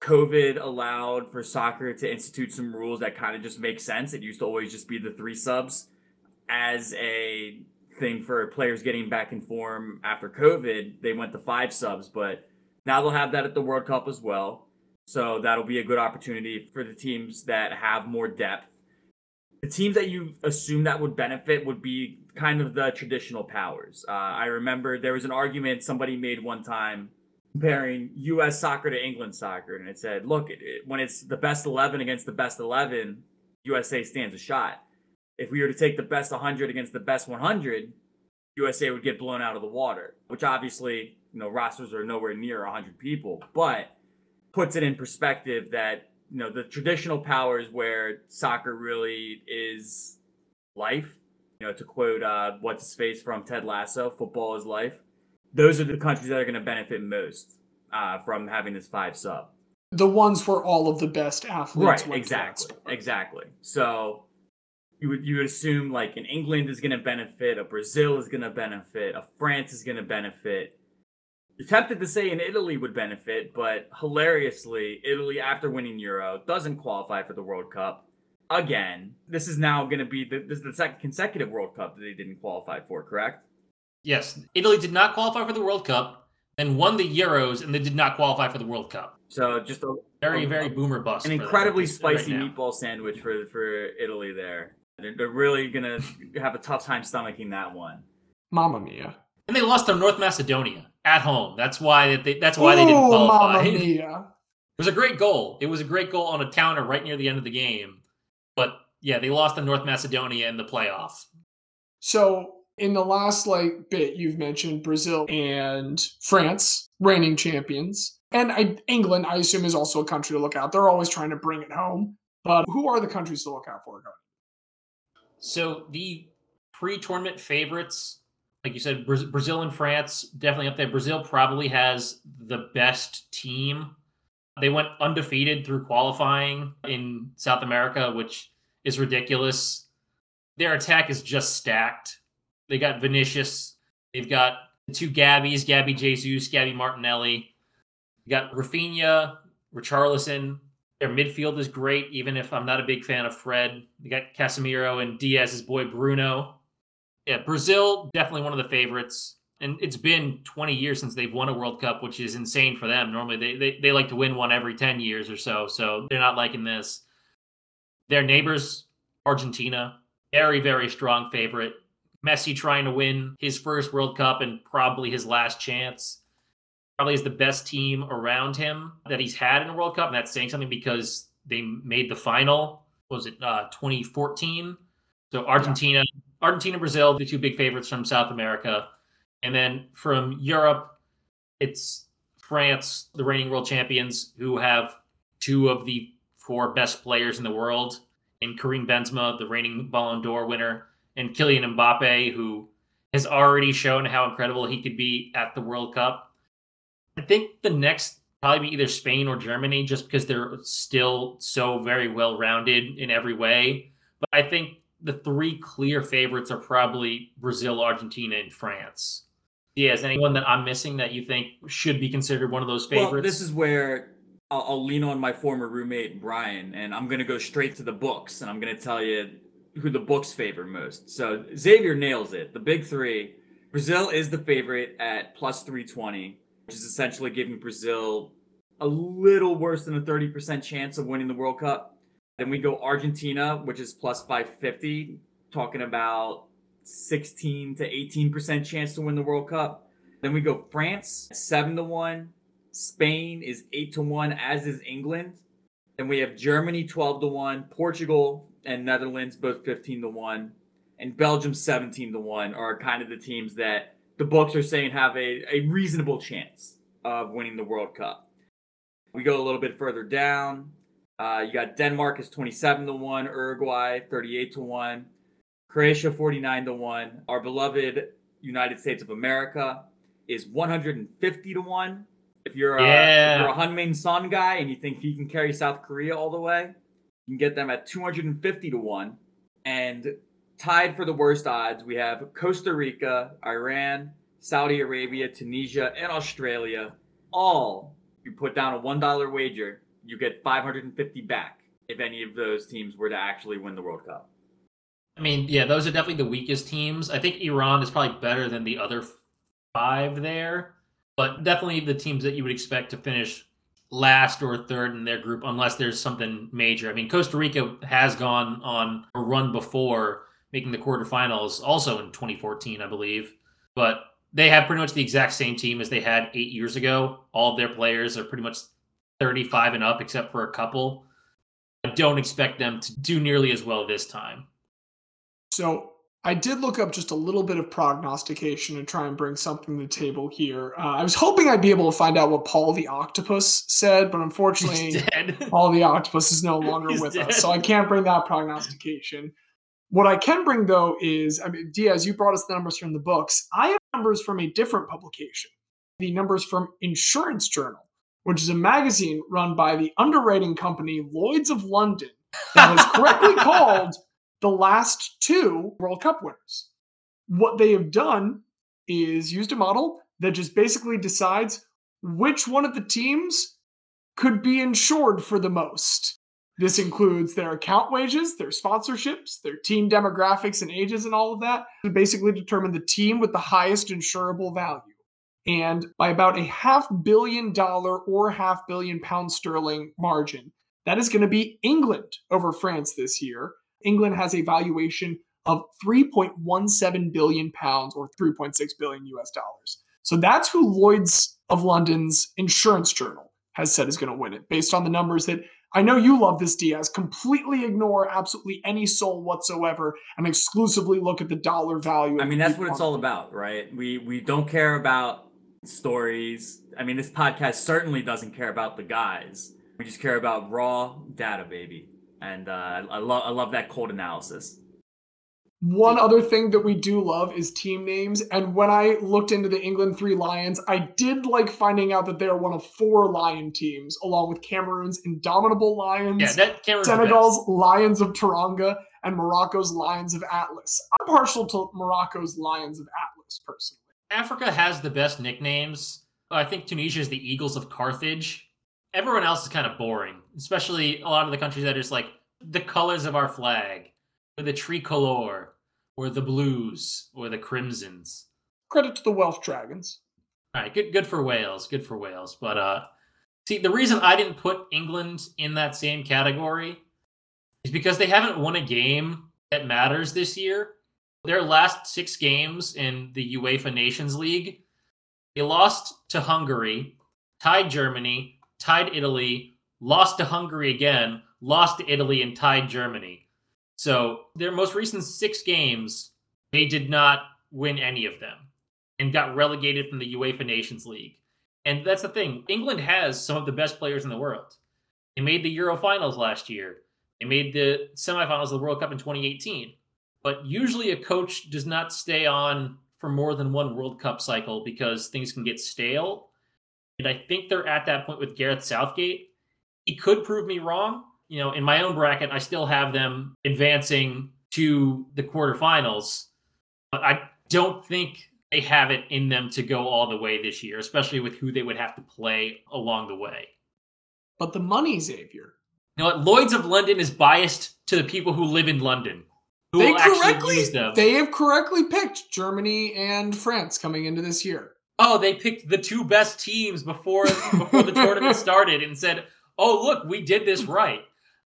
[0.00, 4.14] COVID allowed for soccer to institute some rules that kind of just make sense.
[4.14, 5.88] It used to always just be the three subs
[6.48, 7.60] as a
[7.98, 11.02] thing for players getting back in form after COVID.
[11.02, 12.48] They went to five subs, but
[12.84, 14.65] now they'll have that at the World Cup as well.
[15.06, 18.66] So that'll be a good opportunity for the teams that have more depth.
[19.62, 24.04] The teams that you assume that would benefit would be kind of the traditional powers.
[24.08, 27.10] Uh, I remember there was an argument somebody made one time
[27.52, 28.60] comparing U.S.
[28.60, 32.00] soccer to England soccer, and it said, "Look, it, it- when it's the best eleven
[32.00, 33.22] against the best eleven,
[33.64, 34.82] USA stands a shot.
[35.38, 37.92] If we were to take the best 100 against the best 100,
[38.56, 40.14] USA would get blown out of the water.
[40.28, 43.95] Which obviously, you know, rosters are nowhere near 100 people, but
[44.56, 50.16] puts it in perspective that you know the traditional powers where soccer really is
[50.74, 51.10] life.
[51.60, 54.96] You know, to quote uh, what's his face from Ted Lasso, "Football is life."
[55.52, 57.56] Those are the countries that are going to benefit most
[57.92, 59.50] uh, from having this five sub.
[59.92, 63.44] the ones where all of the best athletes Right, went to that exactly, exactly.
[63.60, 64.24] So
[65.00, 68.26] you would you would assume like an England is going to benefit, a Brazil is
[68.28, 70.75] going to benefit, a France is going to benefit.
[71.58, 76.76] You're tempted to say an Italy would benefit, but hilariously, Italy after winning Euro doesn't
[76.76, 78.06] qualify for the World Cup
[78.50, 79.14] again.
[79.26, 82.02] This is now going to be the, this is the second consecutive World Cup that
[82.02, 83.02] they didn't qualify for.
[83.02, 83.44] Correct?
[84.04, 87.78] Yes, Italy did not qualify for the World Cup, then won the Euros, and they
[87.78, 89.18] did not qualify for the World Cup.
[89.28, 91.24] So just a, Very, a- very boomer bust.
[91.24, 92.46] an for them incredibly right spicy now.
[92.48, 94.76] meatball sandwich for for Italy there.
[94.98, 96.00] They're, they're really gonna
[96.38, 98.02] have a tough time stomaching that one.
[98.52, 99.16] Mamma mia.
[99.48, 101.56] And they lost to North Macedonia at home.
[101.56, 103.62] That's why they, that's why they didn't qualify.
[104.78, 105.56] It was a great goal.
[105.62, 108.02] It was a great goal on a counter right near the end of the game.
[108.56, 111.12] But yeah, they lost to North Macedonia in the playoff.
[112.00, 118.76] So in the last like bit, you've mentioned Brazil and France, reigning champions, and I,
[118.86, 119.24] England.
[119.24, 120.72] I assume is also a country to look out.
[120.72, 122.18] They're always trying to bring it home.
[122.44, 124.02] But who are the countries to look out for?
[124.02, 124.12] going?
[125.38, 126.28] So the
[126.74, 128.20] pre-tournament favorites,
[128.66, 130.88] like you said, Braz- Brazil and France definitely up there.
[130.88, 133.94] Brazil probably has the best team.
[134.60, 138.50] They went undefeated through qualifying in South America, which
[138.82, 139.86] is ridiculous.
[140.56, 142.18] Their attack is just stacked.
[142.68, 143.76] They got Vinicius.
[144.12, 144.54] They've got
[144.88, 147.54] the two Gabbies, Gabby Jesus, Gabby Martinelli.
[148.24, 149.36] You got Raphinha,
[149.72, 150.58] Richarlison.
[150.98, 153.84] Their midfield is great, even if I'm not a big fan of Fred.
[154.02, 156.55] You got Casemiro and Diaz's boy Bruno.
[157.26, 159.36] Yeah, Brazil definitely one of the favorites.
[159.60, 162.86] And it's been 20 years since they've won a World Cup, which is insane for
[162.86, 163.10] them.
[163.10, 165.66] Normally they, they, they like to win one every 10 years or so.
[165.66, 167.02] So they're not liking this.
[168.08, 168.84] Their neighbors,
[169.24, 169.98] Argentina,
[170.32, 171.72] very, very strong favorite.
[172.24, 176.20] Messi trying to win his first World Cup and probably his last chance
[176.96, 180.14] probably is the best team around him that he's had in a World Cup, and
[180.14, 182.86] that's saying something because they made the final.
[183.08, 184.76] what was it uh, 2014?
[185.32, 186.02] So Argentina,
[186.42, 188.88] Argentina, Brazil, the two big favorites from South America,
[189.42, 190.98] and then from Europe,
[191.60, 192.06] it's
[192.40, 194.96] France, the reigning world champions, who have
[195.40, 198.00] two of the four best players in the world,
[198.40, 202.68] in Karim Benzema, the reigning Ballon d'Or winner, and Kylian Mbappe, who
[203.12, 206.34] has already shown how incredible he could be at the World Cup.
[207.16, 211.82] I think the next probably be either Spain or Germany, just because they're still so
[211.82, 213.92] very well rounded in every way.
[214.20, 219.24] But I think the three clear favorites are probably Brazil, Argentina, and France.
[219.74, 222.86] Yeah, is anyone that I'm missing that you think should be considered one of those
[222.86, 223.12] favorites?
[223.12, 224.14] Well, this is where
[224.50, 227.92] I'll, I'll lean on my former roommate Brian, and I'm gonna go straight to the
[227.92, 229.32] books, and I'm gonna tell you
[229.80, 231.10] who the books favor most.
[231.10, 232.54] So Xavier nails it.
[232.54, 233.34] The big three.
[233.70, 238.32] Brazil is the favorite at plus 320, which is essentially giving Brazil
[238.80, 241.95] a little worse than a 30% chance of winning the World Cup.
[242.38, 245.18] Then we go Argentina, which is plus 550,
[245.50, 246.44] talking about
[246.82, 249.88] 16 to 18% chance to win the World Cup.
[250.20, 252.28] Then we go France, 7 to 1.
[252.72, 255.34] Spain is 8 to 1, as is England.
[255.96, 260.52] Then we have Germany 12 to 1, Portugal and Netherlands both 15 to 1,
[260.98, 264.90] and Belgium 17 to 1 are kind of the teams that the books are saying
[264.90, 268.28] have a, a reasonable chance of winning the World Cup.
[269.14, 270.72] We go a little bit further down.
[271.18, 275.06] Uh, you got Denmark is 27 to 1, Uruguay 38 to 1,
[275.68, 277.22] Croatia 49 to 1.
[277.28, 278.08] Our beloved
[278.42, 279.84] United States of America
[280.28, 282.04] is 150 to 1.
[282.44, 283.34] If you're, a, Yeah.
[283.34, 286.30] if you're a Heung-min Son guy and you think he can carry South Korea all
[286.30, 286.70] the way,
[287.26, 289.16] you can get them at 250 to 1.
[289.64, 290.14] And
[290.58, 296.92] tied for the worst odds, we have Costa Rica, Iran, Saudi Arabia, Tunisia, and Australia.
[297.32, 302.66] All you put down a $1 wager, you get 550 back if any of those
[302.66, 304.28] teams were to actually win the World Cup.
[305.16, 307.10] I mean, yeah, those are definitely the weakest teams.
[307.10, 309.04] I think Iran is probably better than the other
[309.72, 310.74] five there,
[311.16, 313.46] but definitely the teams that you would expect to finish
[313.90, 316.90] last or third in their group, unless there's something major.
[316.90, 322.06] I mean, Costa Rica has gone on a run before making the quarterfinals, also in
[322.12, 323.32] 2014, I believe,
[323.74, 327.20] but they have pretty much the exact same team as they had eight years ago.
[327.32, 328.58] All of their players are pretty much
[329.20, 331.04] 35 and up, except for a couple.
[331.84, 334.46] I don't expect them to do nearly as well this time.
[335.52, 335.92] So
[336.26, 339.78] I did look up just a little bit of prognostication and try and bring something
[339.78, 340.74] to the table here.
[340.76, 344.10] Uh, I was hoping I'd be able to find out what Paul the Octopus said,
[344.10, 345.00] but unfortunately.
[345.50, 347.28] Paul the Octopus is no longer He's with dead.
[347.28, 349.32] us, so I can't bring that prognostication.
[349.90, 352.92] What I can bring though is, I mean, Diaz, you brought us the numbers from
[352.92, 353.46] the books.
[353.54, 355.52] I have numbers from a different publication,
[356.00, 357.85] the numbers from Insurance Journal,
[358.26, 362.10] which is a magazine run by the underwriting company Lloyd's of London
[362.56, 363.94] that has correctly called
[364.40, 366.70] the last two World Cup winners.
[367.28, 368.40] What they have done
[368.88, 371.64] is used a model that just basically decides
[372.02, 373.58] which one of the teams
[374.16, 376.18] could be insured for the most.
[376.58, 381.40] This includes their account wages, their sponsorships, their team demographics and ages, and all of
[381.42, 384.95] that to basically determine the team with the highest insurable value.
[385.46, 390.52] And by about a half billion dollar or half billion pound sterling margin,
[390.86, 393.52] that is going to be England over France this year.
[393.84, 399.82] England has a valuation of 3.17 billion pounds or 3.6 billion US dollars.
[400.02, 404.48] So that's who Lloyd's of London's insurance journal has said is going to win it
[404.48, 405.40] based on the numbers that
[405.72, 406.88] I know you love this Diaz.
[406.88, 412.20] Completely ignore absolutely any soul whatsoever and exclusively look at the dollar value.
[412.20, 413.74] I mean, that's what it's all about, right?
[413.74, 415.25] We we don't care about
[415.68, 416.62] stories.
[416.78, 419.52] I mean, this podcast certainly doesn't care about the guys.
[419.78, 421.88] We just care about raw data, baby.
[422.20, 424.58] And uh, I, I love I love that cold analysis.
[425.60, 428.22] One other thing that we do love is team names.
[428.30, 432.18] And when I looked into the England Three Lions, I did like finding out that
[432.18, 436.88] they are one of four lion teams, along with Cameroon's Indomitable Lions, Yeah, that Cameron's.
[436.88, 440.80] Senegal's Lions of Teranga, and Morocco's Lions of Atlas.
[441.00, 443.80] I'm partial to Morocco's Lions of Atlas, personally.
[444.10, 446.04] Africa has the best nicknames.
[446.30, 448.50] I think Tunisia is the Eagles of Carthage.
[448.94, 451.92] Everyone else is kind of boring, especially a lot of the countries that are just
[451.92, 452.06] like
[452.40, 453.90] the colors of our flag,
[454.38, 455.50] or the tricolor,
[455.96, 458.26] or the blues, or the crimsons.
[458.68, 460.00] Credit to the Welsh Dragons.
[460.54, 462.36] All right, good good for Wales, good for Wales.
[462.40, 462.84] But uh
[463.46, 466.78] see, the reason I didn't put England in that same category
[467.64, 470.70] is because they haven't won a game that matters this year.
[471.26, 474.62] Their last 6 games in the UEFA Nations League,
[475.34, 476.96] they lost to Hungary,
[477.42, 483.26] tied Germany, tied Italy, lost to Hungary again, lost to Italy and tied Germany.
[483.76, 486.12] So, their most recent 6 games,
[486.52, 488.38] they did not win any of them
[488.98, 491.18] and got relegated from the UEFA Nations League.
[491.64, 492.44] And that's the thing.
[492.48, 494.54] England has some of the best players in the world.
[495.16, 496.76] They made the Euro finals last year.
[497.20, 499.74] They made the semifinals of the World Cup in 2018.
[500.26, 504.64] But usually a coach does not stay on for more than one World Cup cycle
[504.64, 506.30] because things can get stale.
[506.98, 509.28] And I think they're at that point with Gareth Southgate.
[509.84, 511.04] He could prove me wrong.
[511.28, 516.24] You know, in my own bracket, I still have them advancing to the quarterfinals.
[516.90, 520.60] But I don't think they have it in them to go all the way this
[520.60, 523.46] year, especially with who they would have to play along the way.
[524.40, 525.54] But the money, Xavier.
[525.96, 526.24] You know what?
[526.24, 529.22] Lloyd's of London is biased to the people who live in London.
[529.76, 530.92] Who They will actually correctly use them.
[530.94, 534.72] they have correctly picked Germany and France coming into this year.
[534.98, 539.24] oh, they picked the two best teams before before the tournament started and said,
[539.58, 541.00] "Oh, look, we did this right."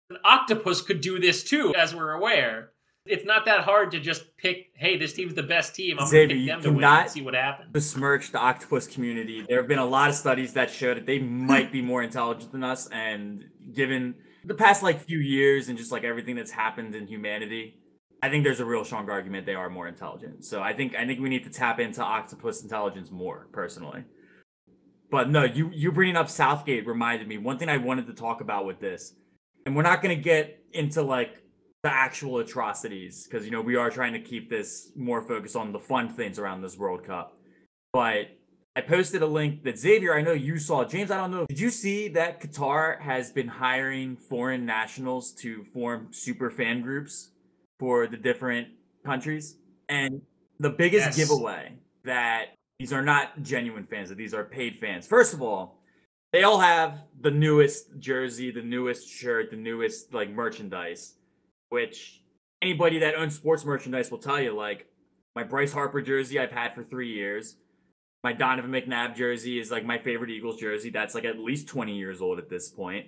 [0.10, 2.72] An octopus could do this too, as we're aware.
[3.06, 5.98] It's not that hard to just pick, "Hey, this team's the best team.
[5.98, 8.32] I'm Xavier, going to you pick them to win cannot and see what happens." besmirch
[8.32, 9.46] the octopus community.
[9.48, 12.52] There have been a lot of studies that show that they might be more intelligent
[12.52, 16.96] than us, and given the past like few years and just like everything that's happened
[16.96, 17.76] in humanity,
[18.22, 20.44] I think there's a real strong argument they are more intelligent.
[20.46, 24.06] So I think I think we need to tap into octopus intelligence more, personally.
[25.10, 28.42] But no, you you bringing up Southgate reminded me one thing I wanted to talk
[28.42, 29.14] about with this,
[29.66, 31.44] and we're not gonna get into like
[31.84, 35.72] the actual atrocities because you know we are trying to keep this more focused on
[35.72, 37.38] the fun things around this World Cup.
[37.94, 38.38] But
[38.76, 40.86] I posted a link that Xavier, I know you saw.
[40.86, 41.46] James, I don't know.
[41.48, 47.30] Did you see that Qatar has been hiring foreign nationals to form super fan groups
[47.80, 48.70] for the different
[49.06, 49.56] countries?
[49.90, 50.22] And
[50.60, 51.16] the biggest Yes.
[51.18, 55.08] giveaway that these are not genuine fans, that these are paid fans.
[55.08, 55.82] First of all,
[56.34, 61.16] they all have the newest jersey, the newest shirt, the newest like merchandise,
[61.70, 62.22] which
[62.62, 64.54] anybody that owns sports merchandise will tell you.
[64.54, 64.88] Like
[65.36, 67.56] my Bryce Harper jersey, I've had for three years.
[68.24, 70.90] My Donovan McNabb jersey is like my favorite Eagles jersey.
[70.90, 73.08] That's like at least 20 years old at this point.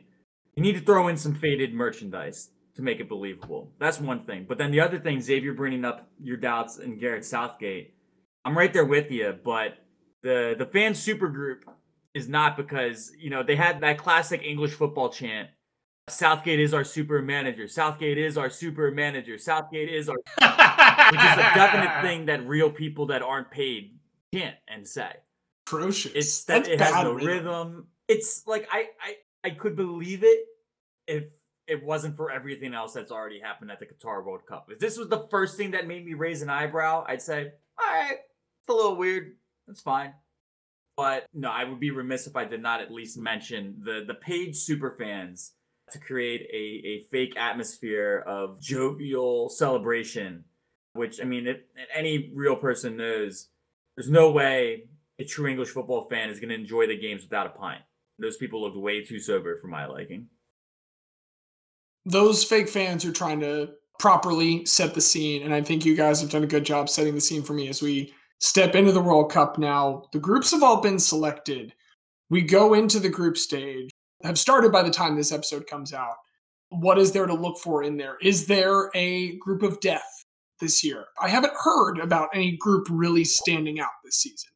[0.56, 3.72] You need to throw in some faded merchandise to make it believable.
[3.80, 4.46] That's one thing.
[4.48, 7.96] But then the other thing, Xavier bringing up your doubts in Gareth Southgate,
[8.46, 9.38] I'm right there with you.
[9.44, 9.78] But
[10.24, 11.64] the the fan supergroup
[12.14, 15.50] is not because you know they had that classic English football chant.
[16.08, 17.68] Southgate is our super manager.
[17.68, 19.38] Southgate is our super manager.
[19.38, 20.16] Southgate is our
[21.12, 24.00] which is a definite thing that real people that aren't paid
[24.34, 25.12] can't and say.
[25.68, 26.12] Atrocious.
[26.16, 27.88] It's that That's it has no rhythm.
[28.08, 30.40] It's like I, I I could believe it
[31.08, 31.26] if
[31.70, 34.68] it wasn't for everything else that's already happened at the Qatar World Cup.
[34.70, 37.94] If this was the first thing that made me raise an eyebrow, I'd say, all
[37.94, 39.36] right, it's a little weird.
[39.68, 40.14] That's fine.
[40.98, 44.16] But no, I would be remiss if I did not at least mention the the
[44.16, 45.54] paid super fans
[45.92, 50.44] to create a, a fake atmosphere of jovial celebration,
[50.94, 51.58] which I mean, if,
[51.96, 53.48] any real person knows,
[53.96, 57.48] there's no way a true English football fan is going to enjoy the games without
[57.48, 57.82] a pint.
[58.18, 60.28] Those people looked way too sober for my liking.
[62.06, 66.22] Those fake fans are trying to properly set the scene, and I think you guys
[66.22, 69.02] have done a good job setting the scene for me as we step into the
[69.02, 70.04] World Cup now.
[70.14, 71.74] The groups have all been selected.
[72.30, 73.90] We go into the group stage,
[74.24, 76.16] have started by the time this episode comes out.
[76.70, 78.18] What is there to look for in there?
[78.22, 80.24] Is there a group of death
[80.62, 81.06] this year?
[81.22, 84.52] I haven't heard about any group really standing out this season.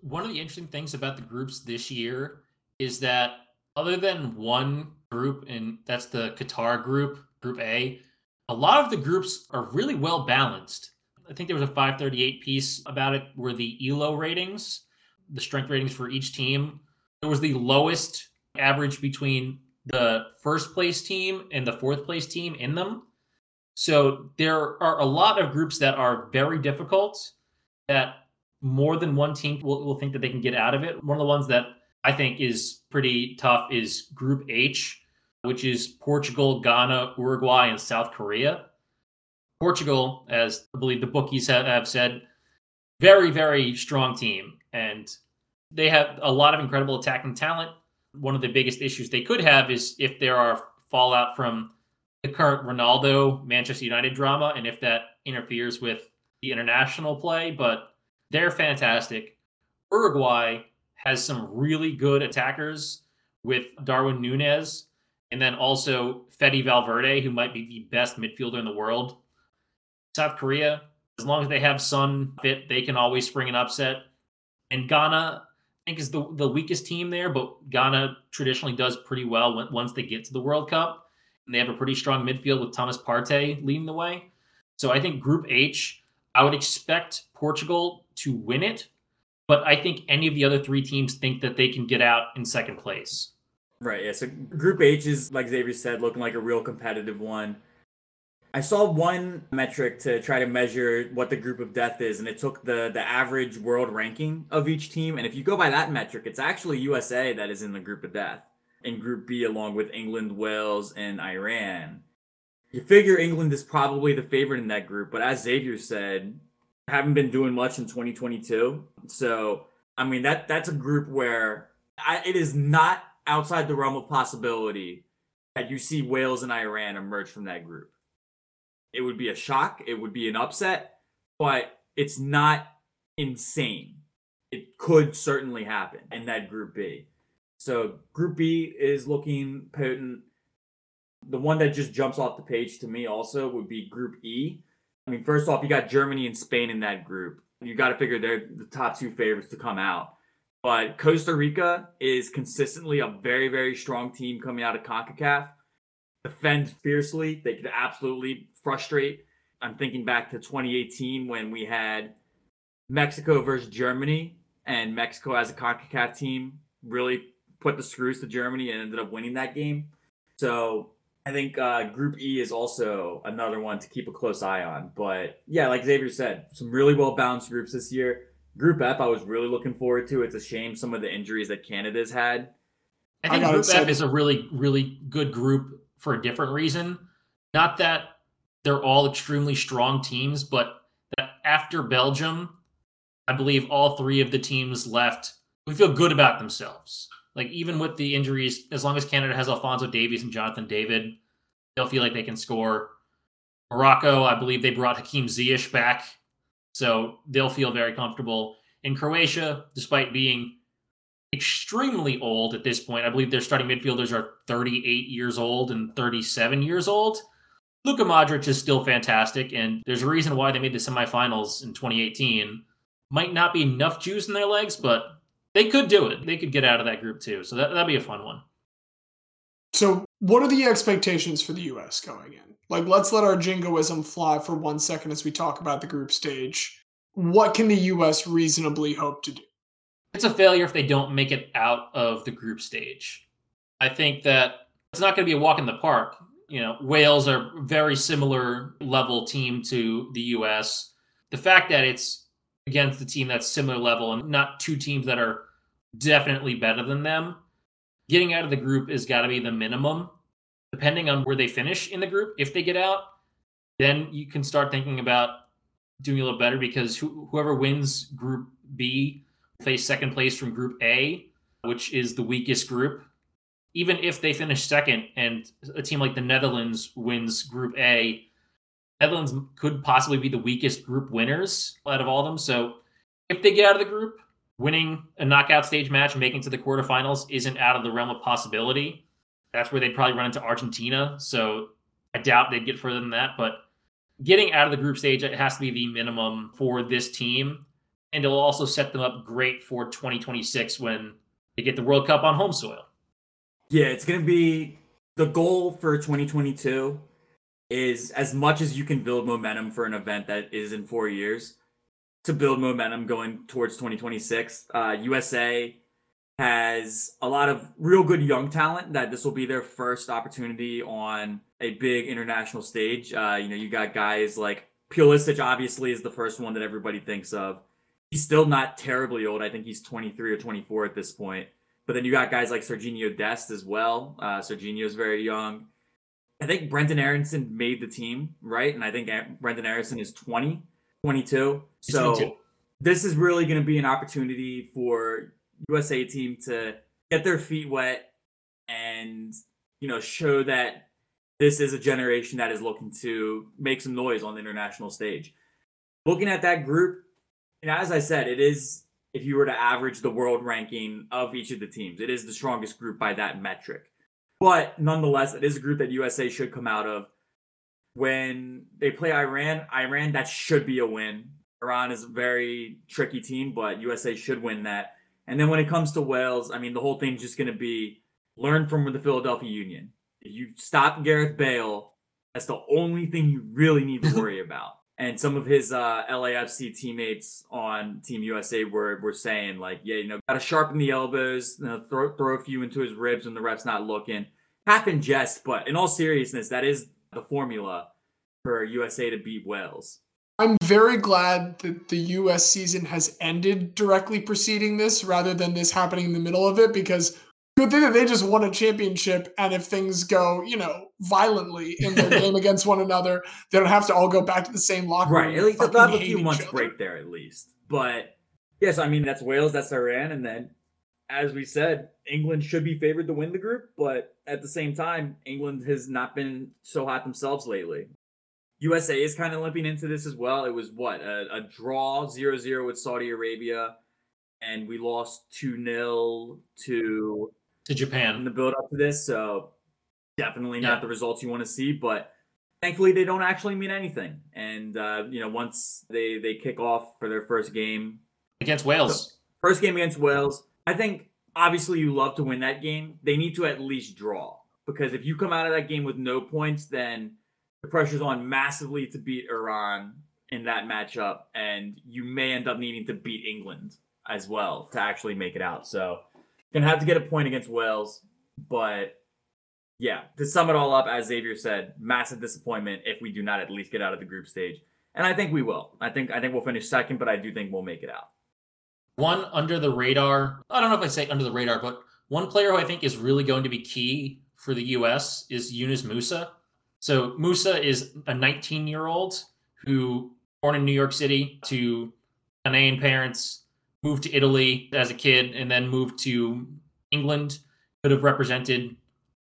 [0.00, 2.42] One of the interesting things about the groups this year
[2.78, 3.32] is that
[3.76, 8.00] other than one group, and that's the Qatar group, Group A,
[8.48, 10.92] a lot of the groups are really well balanced.
[11.28, 14.82] I think there was a 538 piece about it where the ELO ratings,
[15.30, 16.80] the strength ratings for each team,
[17.22, 22.54] it was the lowest average between the first place team and the fourth place team
[22.54, 23.02] in them.
[23.74, 27.18] So there are a lot of groups that are very difficult
[27.86, 28.14] that
[28.60, 31.02] more than one team will, will think that they can get out of it.
[31.04, 31.66] One of the ones that
[32.04, 35.02] I think is pretty tough is Group H,
[35.42, 38.66] which is Portugal, Ghana, Uruguay, and South Korea.
[39.60, 42.22] Portugal, as I believe the bookies have, said,
[43.00, 44.54] very, very strong team.
[44.72, 45.08] And
[45.70, 47.72] they have a lot of incredible attacking talent.
[48.18, 51.72] One of the biggest issues they could have is if there are fallout from
[52.22, 56.08] the current Ronaldo Manchester United drama and if that interferes with
[56.42, 57.50] the international play.
[57.50, 57.90] But
[58.30, 59.36] they're fantastic.
[59.92, 60.62] Uruguay
[60.98, 63.02] has some really good attackers
[63.42, 64.86] with Darwin Nunez
[65.30, 69.16] and then also Fede Valverde, who might be the best midfielder in the world.
[70.16, 70.82] South Korea,
[71.18, 73.96] as long as they have Son fit, they can always spring an upset.
[74.70, 79.24] And Ghana, I think, is the, the weakest team there, but Ghana traditionally does pretty
[79.24, 81.10] well when, once they get to the World Cup.
[81.46, 84.30] And they have a pretty strong midfield with Thomas Partey leading the way.
[84.76, 86.02] So I think Group H,
[86.34, 88.88] I would expect Portugal to win it,
[89.48, 92.28] but I think any of the other three teams think that they can get out
[92.36, 93.32] in second place.
[93.80, 94.04] Right.
[94.04, 94.12] Yeah.
[94.12, 97.56] So Group H is, like Xavier said, looking like a real competitive one.
[98.52, 102.28] I saw one metric to try to measure what the group of death is, and
[102.28, 105.18] it took the the average world ranking of each team.
[105.18, 108.04] And if you go by that metric, it's actually USA that is in the group
[108.04, 108.48] of death
[108.82, 112.02] in Group B, along with England, Wales, and Iran.
[112.70, 116.38] You figure England is probably the favorite in that group, but as Xavier said,
[116.88, 118.84] haven't been doing much in 2022.
[119.06, 119.66] So,
[119.96, 121.68] I mean, that that's a group where
[121.98, 125.04] I, it is not outside the realm of possibility
[125.54, 127.90] that you see Wales and Iran emerge from that group.
[128.92, 131.00] It would be a shock, it would be an upset,
[131.38, 132.66] but it's not
[133.16, 133.96] insane.
[134.50, 137.08] It could certainly happen in that group B.
[137.58, 140.20] So, group B is looking potent.
[141.28, 144.62] The one that just jumps off the page to me also would be group E.
[145.08, 147.40] I mean, first off, you got Germany and Spain in that group.
[147.62, 150.12] You got to figure they're the top two favorites to come out.
[150.62, 155.48] But Costa Rica is consistently a very, very strong team coming out of CONCACAF.
[156.24, 157.40] Defend fiercely.
[157.42, 159.24] They could absolutely frustrate.
[159.62, 162.12] I'm thinking back to 2018 when we had
[162.90, 164.36] Mexico versus Germany,
[164.66, 167.28] and Mexico as a CONCACAF team really
[167.60, 169.86] put the screws to Germany and ended up winning that game.
[170.36, 170.90] So
[171.28, 174.92] I think uh, Group E is also another one to keep a close eye on.
[174.94, 178.28] But yeah, like Xavier said, some really well balanced groups this year.
[178.56, 180.22] Group F, I was really looking forward to.
[180.22, 182.54] It's a shame some of the injuries that Canada's had.
[183.22, 186.52] I I think gotta Group F is a really, really good group for a different
[186.52, 186.98] reason.
[187.52, 188.04] Not that
[188.64, 190.80] they're all extremely strong teams, but
[191.18, 192.56] that after Belgium,
[193.26, 195.34] I believe all three of the teams left.
[195.66, 197.10] We feel good about themselves.
[197.34, 201.14] Like even with the injuries, as long as Canada has Alphonso Davies and Jonathan David,
[201.76, 202.90] they'll feel like they can score.
[203.70, 206.04] Morocco, I believe they brought Hakim Ziyech back,
[206.72, 208.56] so they'll feel very comfortable.
[208.82, 210.58] In Croatia, despite being
[211.32, 213.04] extremely old at this point.
[213.04, 217.18] I believe their starting midfielders are 38 years old and 37 years old.
[217.84, 221.74] Luka Modric is still fantastic, and there's a reason why they made the semifinals in
[221.74, 222.64] 2018.
[223.10, 225.17] Might not be enough juice in their legs, but
[225.54, 226.24] they could do it.
[226.26, 227.44] They could get out of that group too.
[227.44, 228.42] So that, that'd be a fun one.
[229.72, 232.00] So, what are the expectations for the U.S.
[232.00, 232.40] going in?
[232.68, 236.10] Like, let's let our jingoism fly for one second as we talk about the group
[236.10, 236.84] stage.
[237.12, 238.26] What can the U.S.
[238.26, 239.42] reasonably hope to do?
[240.14, 243.28] It's a failure if they don't make it out of the group stage.
[243.80, 246.16] I think that it's not going to be a walk in the park.
[246.48, 250.92] You know, Wales are very similar level team to the US.
[251.30, 252.27] The fact that it's
[252.68, 255.44] against the team that's similar level and not two teams that are
[255.96, 257.36] definitely better than them,
[258.08, 260.10] getting out of the group has got to be the minimum.
[260.70, 263.04] Depending on where they finish in the group, if they get out,
[263.78, 265.30] then you can start thinking about
[266.02, 269.24] doing a little better because who, whoever wins Group B
[269.62, 271.26] face second place from Group A,
[271.62, 273.02] which is the weakest group.
[273.72, 278.27] Even if they finish second and a team like the Netherlands wins Group A,
[279.00, 282.38] Netherlands could possibly be the weakest group winners out of all of them.
[282.38, 282.74] So
[283.28, 284.18] if they get out of the group,
[284.58, 288.10] winning a knockout stage match and making to the quarterfinals isn't out of the realm
[288.10, 289.06] of possibility.
[289.52, 291.14] That's where they'd probably run into Argentina.
[291.18, 291.68] So
[292.14, 293.30] I doubt they'd get further than that.
[293.38, 293.66] But
[294.24, 297.64] getting out of the group stage it has to be the minimum for this team
[298.12, 301.14] and it'll also set them up great for 2026 when
[301.56, 302.86] they get the World Cup on home soil.
[303.68, 304.78] Yeah, it's going to be
[305.16, 306.98] the goal for 2022
[307.70, 311.08] is as much as you can build momentum for an event that is in four
[311.08, 311.54] years
[312.24, 314.66] to build momentum going towards 2026.
[314.74, 315.76] Uh, USA
[316.38, 320.82] has a lot of real good young talent that this will be their first opportunity
[320.82, 323.12] on a big international stage.
[323.12, 327.00] Uh, you know, you got guys like Pulisic obviously is the first one that everybody
[327.00, 327.60] thinks of.
[328.10, 329.42] He's still not terribly old.
[329.42, 331.48] I think he's 23 or 24 at this point.
[331.86, 334.14] But then you got guys like Serginho Dest as well.
[334.18, 335.66] Uh, Serginho's very young.
[336.40, 338.74] I think Brenden Aaronson made the team, right?
[338.74, 339.08] And I think
[339.42, 340.62] Brenden Aaronson is 20,
[341.04, 341.62] 22.
[341.84, 342.36] He's So 22.
[342.80, 345.32] this is really going to be an opportunity for
[345.68, 346.76] USA team to
[347.10, 348.12] get their feet wet
[348.68, 349.32] and
[349.80, 350.88] you know show that
[351.38, 355.34] this is a generation that is looking to make some noise on the international stage.
[356.04, 357.04] Looking at that group,
[357.62, 358.84] and as I said, it is
[359.14, 362.26] if you were to average the world ranking of each of the teams, it is
[362.26, 363.87] the strongest group by that metric.
[364.40, 367.08] But nonetheless, it is a group that USA should come out of.
[367.94, 371.30] When they play Iran, Iran that should be a win.
[371.62, 374.94] Iran is a very tricky team, but USA should win that.
[375.26, 377.58] And then when it comes to Wales, I mean, the whole thing's just going to
[377.58, 378.02] be
[378.36, 379.92] learn from the Philadelphia Union.
[380.20, 381.92] If you stop Gareth Bale,
[382.32, 384.77] that's the only thing you really need to worry about.
[385.00, 389.96] And some of his uh, LAFC teammates on Team USA were, were saying, like, yeah,
[389.96, 392.94] you know, got to sharpen the elbows, you know, throw, throw a few into his
[392.94, 394.26] ribs when the ref's not looking.
[394.66, 397.88] Half in jest, but in all seriousness, that is the formula
[398.42, 400.00] for USA to beat Wales.
[400.40, 405.72] I'm very glad that the US season has ended directly preceding this rather than this
[405.72, 407.18] happening in the middle of it because
[407.58, 411.74] Good thing that they just won a championship, and if things go, you know, violently
[411.80, 414.60] in their game against one another, they don't have to all go back to the
[414.60, 415.26] same locker room.
[415.26, 415.36] Right.
[415.36, 416.52] At least they'll have a few months other.
[416.52, 417.50] break there at least.
[417.68, 418.16] But
[418.60, 420.50] yes, I mean that's Wales, that's Iran, and then
[421.10, 424.72] as we said, England should be favored to win the group, but at the same
[424.72, 427.88] time, England has not been so hot themselves lately.
[428.60, 430.44] USA is kind of limping into this as well.
[430.44, 433.78] It was what a, a draw 0-0 with Saudi Arabia,
[434.40, 437.32] and we lost 2-0 to
[437.68, 438.24] to in Japan.
[438.24, 439.06] the build up to this.
[439.06, 439.50] So
[440.16, 440.80] definitely not Yeah.
[440.80, 442.12] the results you want to see, but
[442.62, 444.20] thankfully they don't actually mean anything.
[444.34, 448.00] And uh, you know, once they they kick off for their first game,
[448.40, 449.16] against Wales.
[449.42, 452.98] first game against Wales, I think obviously you love to win that game.
[453.02, 455.96] They need to at least draw because if you come out of that game with
[455.96, 457.16] no points, then
[457.62, 459.94] the pressure's on massively to beat Iran
[460.30, 463.74] in that matchup, and you may end up needing to beat England
[464.06, 465.66] as well to actually make it out.
[465.66, 466.00] So
[466.52, 468.02] gonna have to get a point against Wales,
[468.48, 468.94] but
[469.78, 473.40] yeah, to sum it all up, as Xavier said, massive disappointment if we do not
[473.40, 474.60] at least get out of the group stage.
[474.94, 475.76] And I think we will.
[475.80, 478.08] I think I think we'll finish second, but I do think we'll make it out.
[478.96, 480.42] One under the radar.
[480.50, 482.82] I don't know if I say under the radar, but one player who I think
[482.82, 485.26] is really going to be key for the U.S.
[485.30, 486.30] is Yunus Musah.
[486.80, 489.22] So Musah is a 19 year old
[489.64, 491.92] who born in New York City to
[492.46, 493.44] Ghanaian parents,
[493.82, 496.46] moved to Italy as a kid, and then moved to
[496.90, 497.38] England.
[497.82, 498.76] Could have represented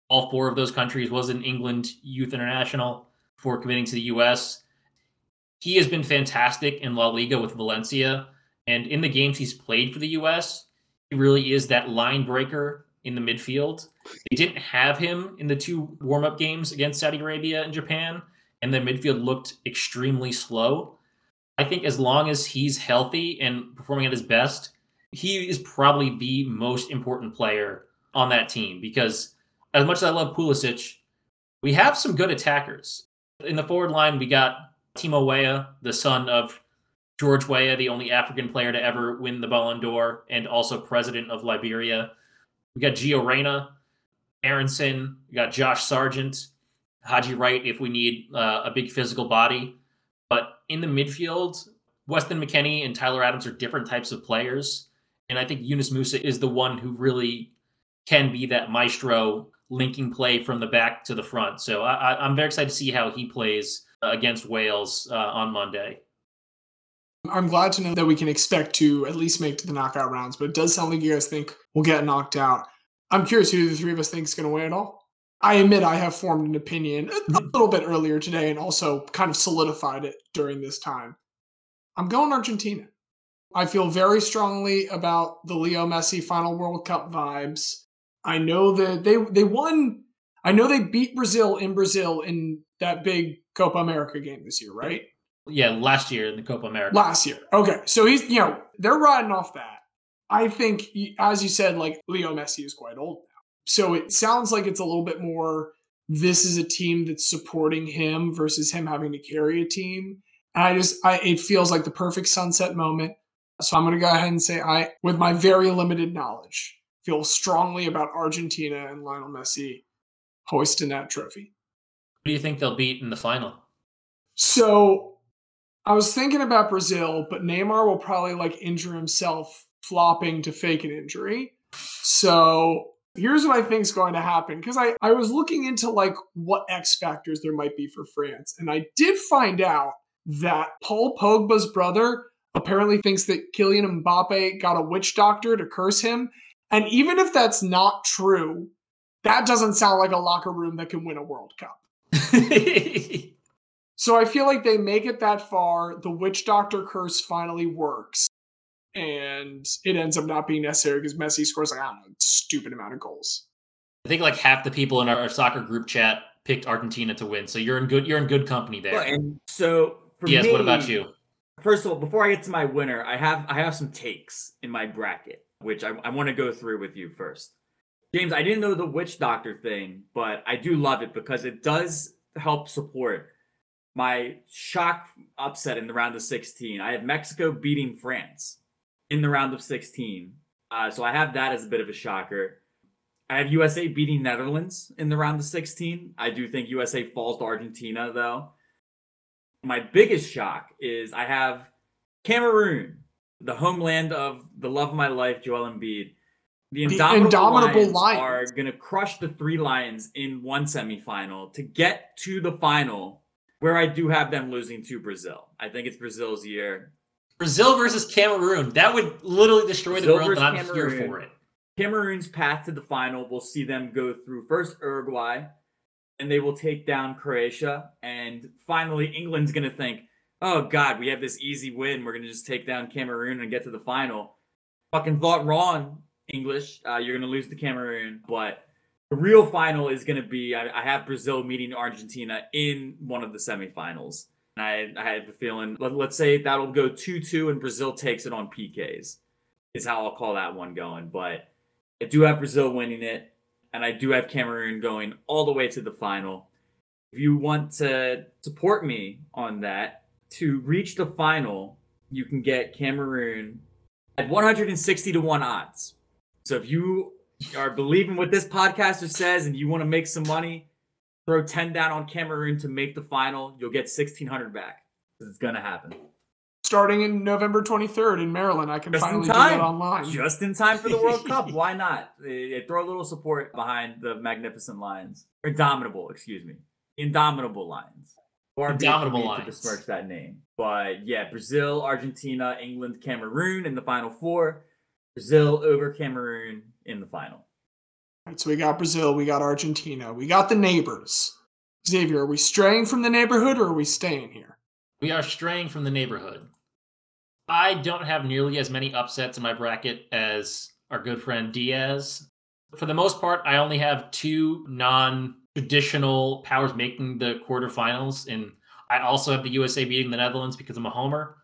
[0.08, 1.10] all four of those countries.
[1.10, 4.64] Was in England youth international before committing to the U.S.
[5.60, 8.28] He has been fantastic in La Liga with Valencia.
[8.66, 10.66] And in the games he's played for the US,
[11.10, 13.88] he really is that line breaker in the midfield.
[14.30, 18.22] They didn't have him in the two warm up games against Saudi Arabia and Japan,
[18.62, 20.98] and their midfield looked extremely slow.
[21.60, 24.70] I think as long as he's healthy and performing at his best,
[25.12, 27.84] he is probably the most important player
[28.14, 29.34] on that team because
[29.74, 30.96] as much as I love Pulisic,
[31.60, 33.08] we have some good attackers.
[33.44, 36.58] In the forward line, we got Timo Weah, the son of
[37.18, 41.30] George Weah, the only African player to ever win the Ballon d'Or and also president
[41.30, 42.12] of Liberia.
[42.74, 43.76] We got Gio Reyna,
[44.42, 46.46] Aaronson, we got Josh Sargent,
[47.02, 49.76] Haji Wright if we need uh, a big physical body.
[50.70, 51.68] In the midfield,
[52.06, 54.88] Weston McKennie and Tyler Adams are different types of players.
[55.28, 57.52] And I think Yunus Musah is the one who really
[58.06, 61.60] can be that maestro linking play from the back to the front.
[61.60, 66.00] So I, I'm very excited to see how he plays against Wales uh, on Monday.
[67.28, 70.36] I'm glad to know that we can expect to at least make the knockout rounds,
[70.36, 72.66] but it does sound like you guys think we'll get knocked out.
[73.10, 74.99] I'm curious who the three of us think is going to win it all.
[75.42, 77.48] I admit I have formed an opinion a a mm-hmm.
[77.52, 81.16] little bit earlier today and also kind of solidified it during this time.
[81.96, 82.86] I'm going Argentina.
[83.54, 87.84] I feel very strongly about the Leo Messi final World Cup vibes.
[88.24, 90.04] I know that they they won.
[90.44, 94.72] I know they beat Brazil in Brazil in that big Copa America game this year,
[94.72, 95.02] right?
[95.46, 96.96] Yeah, last year in the Copa America.
[96.96, 97.38] Last year.
[97.52, 97.80] Okay.
[97.84, 99.78] So he's, you know, they're riding off that.
[100.28, 100.84] I think,
[101.18, 103.22] as you said, like Leo Messi is quite old.
[103.66, 105.72] So it sounds like it's a little bit more
[106.12, 110.22] this is a team that's supporting him versus him having to carry a team.
[110.56, 113.12] And I just, I, it feels like the perfect sunset moment.
[113.62, 117.22] So I'm going to go ahead and say I, with my very limited knowledge, feel
[117.22, 119.84] strongly about Argentina and Lionel Messi
[120.46, 121.52] hoisting that trophy.
[122.24, 123.54] Who do you think they'll beat in the final?
[124.34, 125.18] So
[125.86, 130.82] I was thinking about Brazil, but Neymar will probably like injure himself flopping to fake
[130.82, 131.52] an injury.
[131.72, 135.90] So here's what I think is going to happen because I, I was looking into
[135.90, 139.92] like what X factors there might be for France, and I did find out
[140.26, 146.00] that Paul Pogba's brother apparently thinks that Kylian Mbappe got a witch doctor to curse
[146.00, 146.30] him.
[146.70, 148.68] And even if that's not true,
[149.24, 151.80] that doesn't sound like a locker room that can win a World Cup.
[154.00, 156.00] So I feel like they make it that far.
[156.00, 158.30] The witch doctor curse finally works.
[158.94, 162.14] And it ends up not being necessary because Messi scores like, I don't know, a
[162.18, 163.46] stupid amount of goals.
[164.04, 167.46] I think like half the people in our soccer group chat picked Argentina to win.
[167.46, 168.94] So you're in good you're in good company there.
[168.94, 171.06] Well, and so for yes, me, what about you?
[171.60, 174.52] First of all, before I get to my winner, I have I have some takes
[174.62, 177.52] in my bracket, which I, I want to go through with you first.
[178.14, 181.62] James, I didn't know the witch doctor thing, but I do love it because it
[181.62, 183.30] does help support
[183.94, 186.80] my shock upset in the round of 16.
[186.80, 188.58] I have Mexico beating France
[189.10, 190.32] in the round of 16.
[190.70, 192.62] Uh, so I have that as a bit of a shocker.
[193.28, 196.14] I have USA beating Netherlands in the round of 16.
[196.16, 198.52] I do think USA falls to Argentina, though.
[199.62, 201.70] My biggest shock is I have
[202.24, 203.04] Cameroon,
[203.40, 206.14] the homeland of the love of my life, Joel Embiid,
[206.72, 208.20] The The Indomitable, Indomitable Lions, Lions.
[208.50, 213.22] are going to crush the three Lions in one semifinal to get to the final,
[213.60, 215.48] where I do have them losing to Brazil.
[215.58, 216.92] I think it's Brazil's year.
[217.40, 218.68] Brazil versus Cameroon.
[218.74, 221.30] That would literally destroy Brazil the world, but I'm here for it.
[221.78, 225.44] Cameroon's path to the final We'll see them go through first Uruguay,
[226.18, 227.92] and they will take down Croatia.
[228.02, 230.02] And finally, England's going to think,
[230.42, 232.04] oh, God, we have this easy win.
[232.04, 234.36] We're going to just take down Cameroon and get to the final.
[234.92, 236.82] Fucking thought wrong, English.
[236.86, 238.20] Uh, you're going to lose to Cameroon.
[238.28, 238.66] But
[239.08, 243.24] the real final is going to be I, I have Brazil meeting Argentina in one
[243.24, 244.26] of the semifinals.
[244.56, 248.26] I, I had the feeling, let, let's say that'll go 2 2 and Brazil takes
[248.26, 249.16] it on PKs,
[249.74, 251.08] is how I'll call that one going.
[251.08, 251.48] But
[252.02, 253.32] I do have Brazil winning it,
[253.72, 256.48] and I do have Cameroon going all the way to the final.
[257.12, 261.78] If you want to support me on that, to reach the final,
[262.10, 263.60] you can get Cameroon
[264.16, 265.94] at 160 to 1 odds.
[266.44, 267.12] So if you
[267.56, 270.69] are believing what this podcaster says and you want to make some money,
[271.30, 274.82] throw 10 down on Cameroon to make the final, you'll get 1600 back.
[275.20, 275.94] It's going to happen.
[276.64, 279.58] Starting in November 23rd in Maryland, I can Just in finally do time.
[279.58, 280.10] that online.
[280.10, 281.50] Just in time for the World Cup.
[281.52, 282.12] Why not?
[282.26, 285.26] Eh, eh, throw a little support behind the magnificent Lions.
[285.44, 286.54] Indomitable, excuse me.
[286.96, 288.14] Indomitable Lions.
[288.56, 289.44] Or Indomitable Lions.
[289.44, 289.60] To Lions.
[289.60, 290.38] besmirch that name.
[290.56, 294.64] But yeah, Brazil, Argentina, England, Cameroon in the final four.
[295.14, 297.46] Brazil over Cameroon in the final.
[298.26, 301.36] Right, so we got Brazil, we got Argentina, we got the neighbors.
[301.88, 304.58] Xavier, are we straying from the neighborhood or are we staying here?
[305.00, 306.46] We are straying from the neighborhood.
[307.48, 312.28] I don't have nearly as many upsets in my bracket as our good friend Diaz.
[312.76, 318.52] For the most part, I only have two non traditional powers making the quarterfinals, and
[318.88, 321.36] I also have the USA beating the Netherlands because I'm a homer.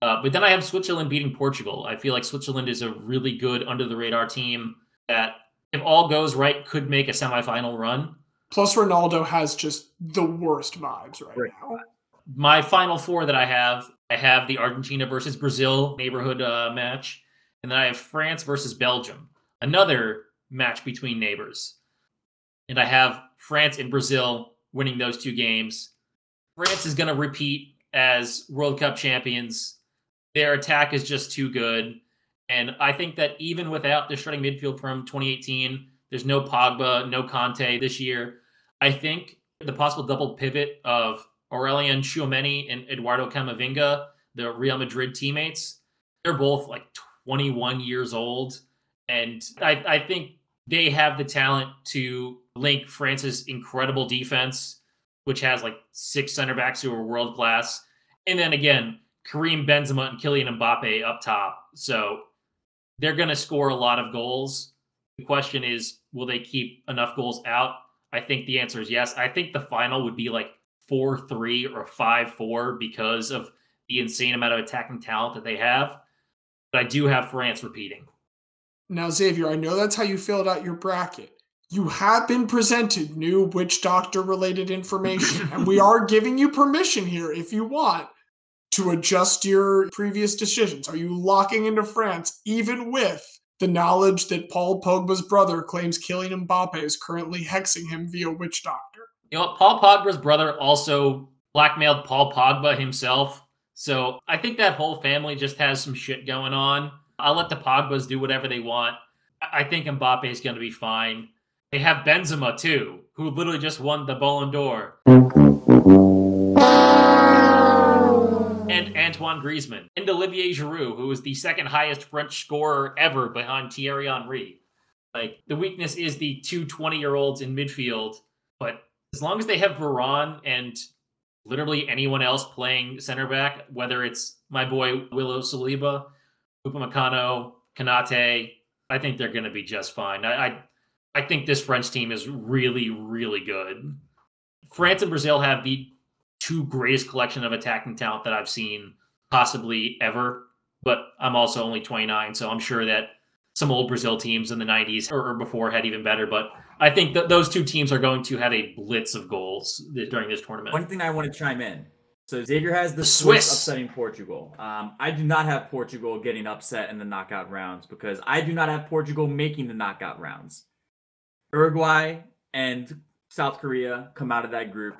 [0.00, 1.86] Uh, but then I have Switzerland beating Portugal.
[1.88, 4.74] I feel like Switzerland is a really good under the radar team
[5.08, 5.34] that,
[5.72, 8.14] if all goes right, could make a semifinal run.
[8.50, 11.52] Plus, Ronaldo has just the worst vibes right Right.
[11.62, 11.78] now.
[12.36, 17.22] my final four that I have, I have the Argentina versus Brazil neighborhood uh, match,
[17.62, 19.28] and then I have France versus Belgium,
[19.62, 21.76] another match between neighbors.
[22.68, 25.90] And I have France and Brazil winning those two games.
[26.54, 29.78] France is going to repeat as World Cup champions.
[30.34, 32.00] Their attack is just too good.
[32.52, 37.22] And I think that even without the shredding midfield from 2018, there's no Pogba, no
[37.22, 38.40] Kanté this year.
[38.82, 45.14] I think the possible double pivot of Aurélien Tchouaméni and Eduardo Camavinga, the Real Madrid
[45.14, 45.78] teammates,
[46.24, 46.82] they're both like
[47.24, 48.60] 21 years old.
[49.08, 50.32] And I, I think
[50.66, 54.80] they have the talent to link France's incredible defense,
[55.24, 57.82] which has like six center backs who are world class.
[58.26, 61.68] And then again, Karim Benzema and Kylian Mbappe up top.
[61.74, 62.24] So
[63.02, 64.72] they're going to score a lot of goals.
[65.18, 67.74] The question is, will they keep enough goals out?
[68.12, 69.14] I think the answer is yes.
[69.16, 70.50] I think the final would be like
[70.88, 73.50] 4 3 or 5 4 because of
[73.88, 75.98] the insane amount of attacking talent that they have.
[76.70, 78.06] But I do have France repeating.
[78.88, 81.30] Now, Xavier, I know that's how you filled out your bracket.
[81.70, 87.06] You have been presented new witch doctor related information, and we are giving you permission
[87.06, 88.08] here if you want
[88.72, 90.88] to adjust your previous decisions.
[90.88, 93.26] Are you locking into France even with
[93.60, 98.62] the knowledge that Paul Pogba's brother claims Kylian Mbappe is currently hexing him via witch
[98.62, 99.08] doctor?
[99.30, 99.54] You know?
[99.58, 103.42] Paul Pogba's brother also blackmailed Paul Pogba himself.
[103.74, 106.90] So I think that whole family just has some shit going on.
[107.18, 108.96] I'll let the Pogbas do whatever they want.
[109.40, 111.28] I I think Mbappe is going to be fine.
[111.72, 114.98] They have Benzema too, who literally just won the Ballon d'Or.
[118.72, 119.06] And mm.
[119.06, 119.86] Antoine Griezmann.
[119.96, 124.60] And Olivier Giroud, who is the second highest French scorer ever behind Thierry Henry.
[125.14, 128.16] Like, the weakness is the two 20 year olds in midfield.
[128.58, 128.82] But
[129.14, 130.76] as long as they have Varane and
[131.44, 136.06] literally anyone else playing center back, whether it's my boy Willow Saliba,
[136.66, 138.52] Upamecano, Konaté,
[138.88, 140.24] I think they're going to be just fine.
[140.24, 140.62] I, I
[141.14, 143.98] I think this French team is really, really good.
[144.72, 145.88] France and Brazil have the
[146.42, 148.94] two greatest collection of attacking talent that I've seen
[149.30, 150.48] possibly ever.
[150.82, 153.10] But I'm also only 29, so I'm sure that
[153.54, 156.26] some old Brazil teams in the 90s or, or before had even better.
[156.26, 159.80] But I think that those two teams are going to have a blitz of goals
[160.10, 160.72] during this tournament.
[160.72, 161.86] One thing I want to chime in.
[162.26, 163.46] So Xavier has the Swiss.
[163.46, 164.54] Swiss upsetting Portugal.
[164.58, 168.52] Um, I do not have Portugal getting upset in the knockout rounds because I do
[168.52, 170.64] not have Portugal making the knockout rounds.
[171.52, 172.20] Uruguay
[172.54, 174.96] and South Korea come out of that group.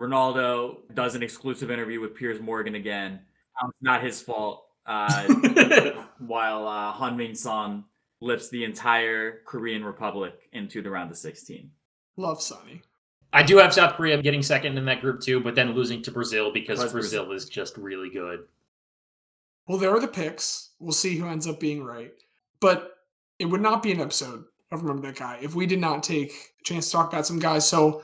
[0.00, 3.20] Ronaldo does an exclusive interview with Piers Morgan again.
[3.60, 4.64] Um, It's not his fault.
[4.86, 5.24] Uh,
[6.18, 7.84] while uh, Heung-min Son
[8.20, 11.70] lifts the entire Korean Republic into the round of 16.
[12.16, 12.80] Love Sonny.
[13.32, 16.10] I do have South Korea getting second in that group too, but then losing to
[16.10, 17.32] Brazil because Brazil, Brazil.
[17.32, 18.44] is just really good.
[19.66, 20.70] Well, there are the picks.
[20.80, 22.12] We'll see who ends up being right.
[22.60, 22.94] But
[23.38, 26.30] it would not be an episode of Remember That Guy if we did not take
[26.60, 27.68] a chance to talk about some guys.
[27.68, 28.02] So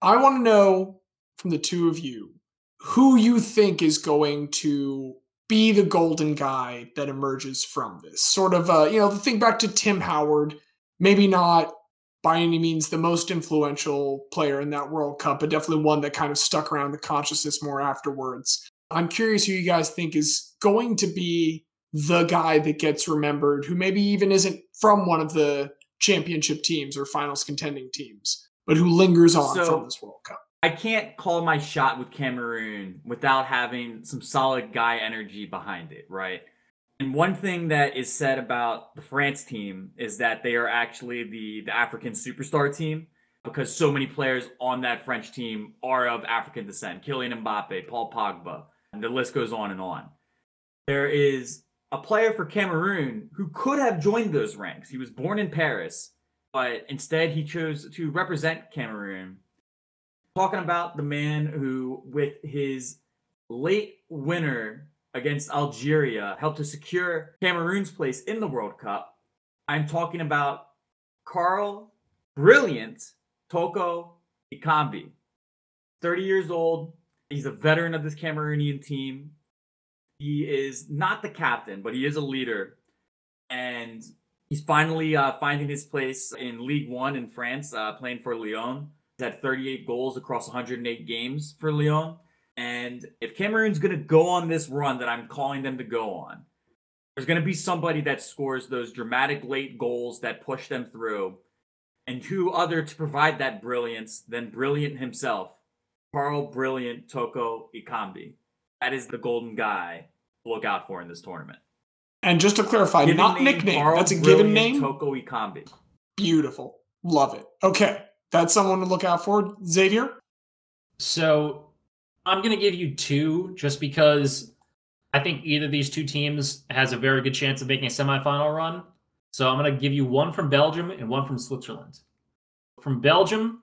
[0.00, 1.00] I want to know
[1.38, 2.34] from the two of you
[2.78, 5.14] who you think is going to
[5.48, 8.22] be the golden guy that emerges from this.
[8.22, 10.56] Sort of, uh, you know, think back to Tim Howard,
[11.00, 11.72] maybe not
[12.22, 16.12] by any means the most influential player in that World Cup, but definitely one that
[16.14, 18.70] kind of stuck around the consciousness more afterwards.
[18.90, 23.64] I'm curious who you guys think is going to be the guy that gets remembered,
[23.64, 28.76] who maybe even isn't from one of the championship teams or finals contending teams, but
[28.76, 30.40] who lingers on So- from this World Cup.
[30.64, 36.06] I can't call my shot with Cameroon without having some solid guy energy behind it,
[36.08, 36.40] right?
[36.98, 41.24] And one thing that is said about the France team is that they are actually
[41.24, 43.08] the, the African superstar team
[43.44, 47.04] because so many players on that French team are of African descent.
[47.04, 48.62] Kylian Mbappe, Paul Pogba,
[48.94, 50.08] and the list goes on and on.
[50.86, 51.62] There is
[51.92, 54.88] a player for Cameroon who could have joined those ranks.
[54.88, 56.12] He was born in Paris,
[56.54, 59.40] but instead he chose to represent Cameroon
[60.34, 62.98] talking about the man who, with his
[63.48, 69.16] late winner against Algeria, helped to secure Cameroon's place in the World Cup.
[69.68, 70.66] I'm talking about
[71.24, 71.92] Karl
[72.34, 73.02] Brilliant
[73.48, 74.16] Toko
[74.52, 75.10] Ekambi.
[76.02, 76.94] 30 years old.
[77.30, 79.30] He's a veteran of this Cameroonian team.
[80.18, 82.76] He is not the captain, but he is a leader.
[83.50, 84.02] And
[84.48, 88.90] he's finally uh, finding his place in League One in France, uh, playing for Lyon.
[89.18, 92.16] Had 38 goals across 108 games for Lyon.
[92.56, 96.14] And if Cameroon's going to go on this run that I'm calling them to go
[96.14, 96.44] on,
[97.14, 101.38] there's going to be somebody that scores those dramatic late goals that push them through.
[102.06, 105.52] And who other to provide that brilliance than Brilliant himself,
[106.12, 108.34] Karl Brilliant Toko Ekambi.
[108.80, 110.08] That is the golden guy
[110.44, 111.58] to look out for in this tournament.
[112.22, 113.82] And just to clarify, Given not name, nickname.
[113.82, 114.80] Karl That's a given name.
[114.80, 115.70] Toko Ekambi.
[116.16, 116.78] Beautiful.
[117.02, 117.46] Love it.
[117.62, 118.02] Okay.
[118.30, 119.54] That's someone to look out for.
[119.64, 120.14] Xavier?
[120.98, 121.66] So
[122.26, 124.52] I'm going to give you two just because
[125.12, 127.90] I think either of these two teams has a very good chance of making a
[127.90, 128.82] semifinal run.
[129.30, 132.00] So I'm going to give you one from Belgium and one from Switzerland.
[132.80, 133.62] From Belgium,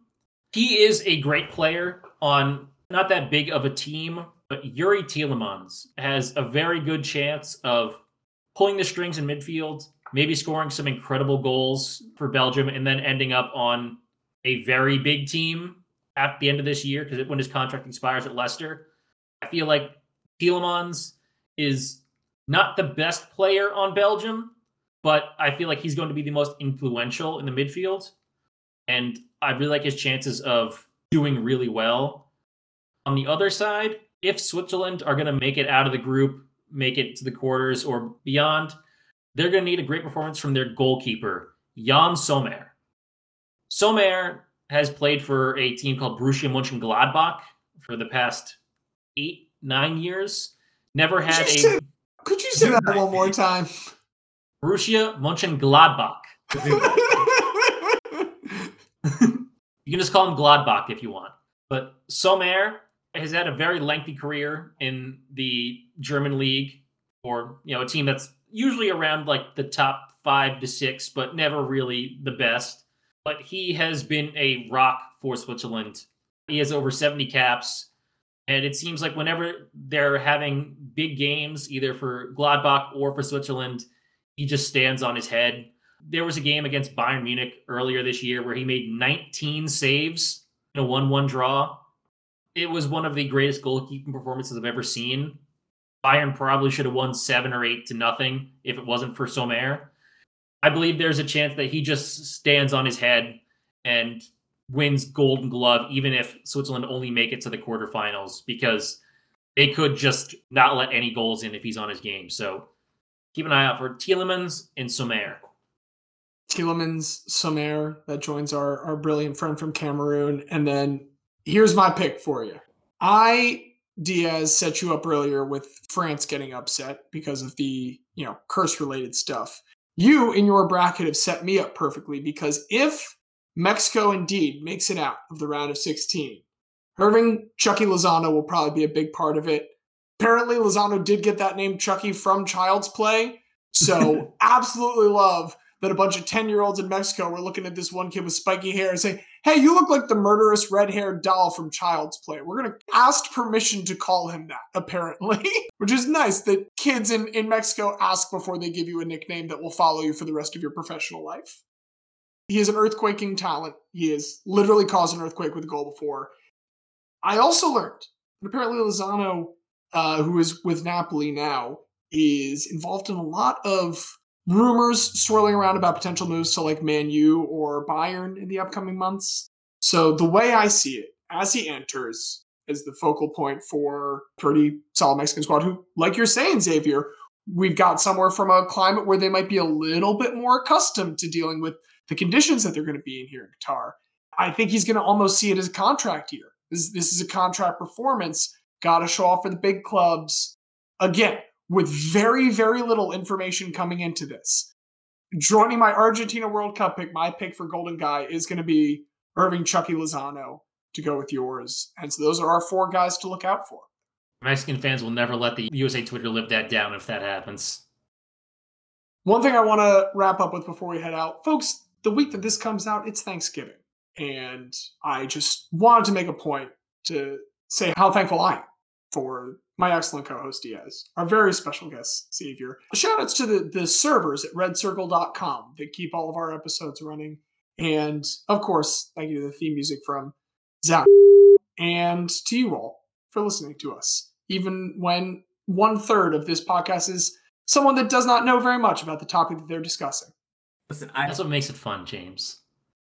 [0.54, 5.88] he is a great player on not that big of a team, but Youri Tielemans
[5.98, 7.96] has a very good chance of
[8.56, 13.32] pulling the strings in midfield, maybe scoring some incredible goals for Belgium, and then ending
[13.32, 13.98] up on
[14.46, 15.78] a very big team
[16.18, 18.88] at the end of this year because when his contract expires at Leicester.
[19.42, 19.92] I feel like
[20.42, 21.14] Tielemans
[21.58, 22.02] is
[22.48, 24.52] not the best player on Belgium,
[25.04, 28.12] but I feel like he's going to be the most influential in the midfield.
[28.88, 32.32] And I really like his chances of doing really well.
[33.06, 36.46] On the other side, if Switzerland are going to make it out of the group,
[36.72, 38.74] make it to the quarters or beyond,
[39.36, 42.71] they're going to need a great performance from their goalkeeper, Yann Sommer.
[43.72, 47.40] Sommer has played for a team called Borussia Mönchengladbach
[47.80, 48.58] for the past
[49.16, 50.56] eight, nine years.
[50.94, 51.82] Never had Could you say, a
[52.26, 53.66] could you say that one more time?
[54.64, 56.18] Borussia Mönchengladbach.
[59.84, 61.34] You can just call him Gladbach if you want.
[61.70, 62.78] But Sommer
[63.14, 66.84] has had a very lengthy career in the German league,
[67.24, 71.36] or you know, a team that's usually around like the top five to six, but
[71.36, 72.86] never really the best.
[73.24, 76.04] But he has been a rock for Switzerland.
[76.48, 77.90] He has over 70 caps.
[78.48, 83.86] And it seems like whenever they're having big games, either for Gladbach or for Switzerland,
[84.36, 85.70] he just stands on his head.
[86.10, 90.46] There was a game against Bayern Munich earlier this year where he made 19 saves
[90.74, 91.78] in a 1 1 draw.
[92.56, 95.38] It was one of the greatest goalkeeping performances I've ever seen.
[96.04, 99.91] Bayern probably should have won seven or eight to nothing if it wasn't for Sommer.
[100.64, 103.40] I believe there's a chance that he just stands on his head
[103.84, 104.22] and
[104.70, 109.00] wins Golden Glove, even if Switzerland only make it to the quarterfinals, because
[109.56, 112.30] they could just not let any goals in if he's on his game.
[112.30, 112.70] So
[113.34, 115.38] keep an eye out for Tielemans and Sommer.
[116.50, 120.44] Tielemans, Sommer, that joins our, our brilliant friend from Cameroon.
[120.50, 121.08] And then
[121.46, 122.60] here's my pick for you.
[123.00, 128.38] I, Diaz, set you up earlier with France getting upset because of the, you know,
[128.48, 129.62] curse related stuff.
[130.02, 133.16] You, in your bracket, have set me up perfectly because if
[133.56, 136.42] Mexico indeed makes it out of the round of 16,
[136.98, 139.68] Irving Chucky Lozano will probably be a big part of it.
[140.20, 143.44] Apparently, Lozano did get that name Chucky from Child's Play.
[143.74, 147.76] So, absolutely love that a bunch of 10 year olds in Mexico were looking at
[147.76, 150.92] this one kid with spiky hair and saying, Hey, you look like the murderous red
[150.92, 152.42] haired doll from Child's Play.
[152.42, 157.10] We're going to ask permission to call him that, apparently, which is nice that kids
[157.10, 160.26] in, in Mexico ask before they give you a nickname that will follow you for
[160.26, 161.64] the rest of your professional life.
[162.50, 163.76] He is an earthquaking talent.
[163.94, 166.30] He has literally caused an earthquake with a goal before.
[167.24, 168.02] I also learned
[168.42, 169.54] that apparently Lozano,
[169.92, 171.80] uh, who is with Napoli now,
[172.12, 174.18] is involved in a lot of
[174.48, 178.98] rumors swirling around about potential moves to like Man U or Bayern in the upcoming
[178.98, 179.50] months.
[179.80, 184.80] So the way I see it, as he enters as the focal point for pretty
[184.94, 187.08] solid Mexican squad, who, like you're saying, Xavier,
[187.54, 191.18] we've got somewhere from a climate where they might be a little bit more accustomed
[191.20, 191.76] to dealing with
[192.10, 193.92] the conditions that they're going to be in here in Qatar.
[194.38, 196.52] I think he's going to almost see it as a contract year.
[196.70, 198.56] This, this is a contract performance.
[198.82, 200.58] Got to show off for the big clubs.
[201.00, 201.40] Again,
[201.72, 204.76] with very, very little information coming into this.
[205.38, 209.06] Joining my Argentina World Cup pick, my pick for Golden Guy is going to be
[209.38, 210.60] Irving Chucky Lozano
[210.94, 211.94] to go with yours.
[211.98, 213.80] And so those are our four guys to look out for.
[214.44, 217.86] Mexican fans will never let the USA Twitter live that down if that happens.
[219.24, 222.34] One thing I want to wrap up with before we head out, folks, the week
[222.34, 223.76] that this comes out, it's Thanksgiving.
[224.18, 226.70] And I just wanted to make a point
[227.06, 227.38] to
[227.70, 228.64] say how thankful I am
[229.14, 232.78] for my excellent co-host Diaz, our very special guest Xavier.
[232.94, 237.40] Shout outs to the, the servers at redcircle.com that keep all of our episodes running.
[237.80, 240.34] And of course, thank you to the theme music from
[240.86, 241.08] Zach
[241.80, 244.32] and to you all for listening to us.
[244.50, 249.02] Even when one third of this podcast is someone that does not know very much
[249.02, 250.30] about the topic that they're discussing.
[250.92, 252.61] Listen, I, That's what makes it fun, James.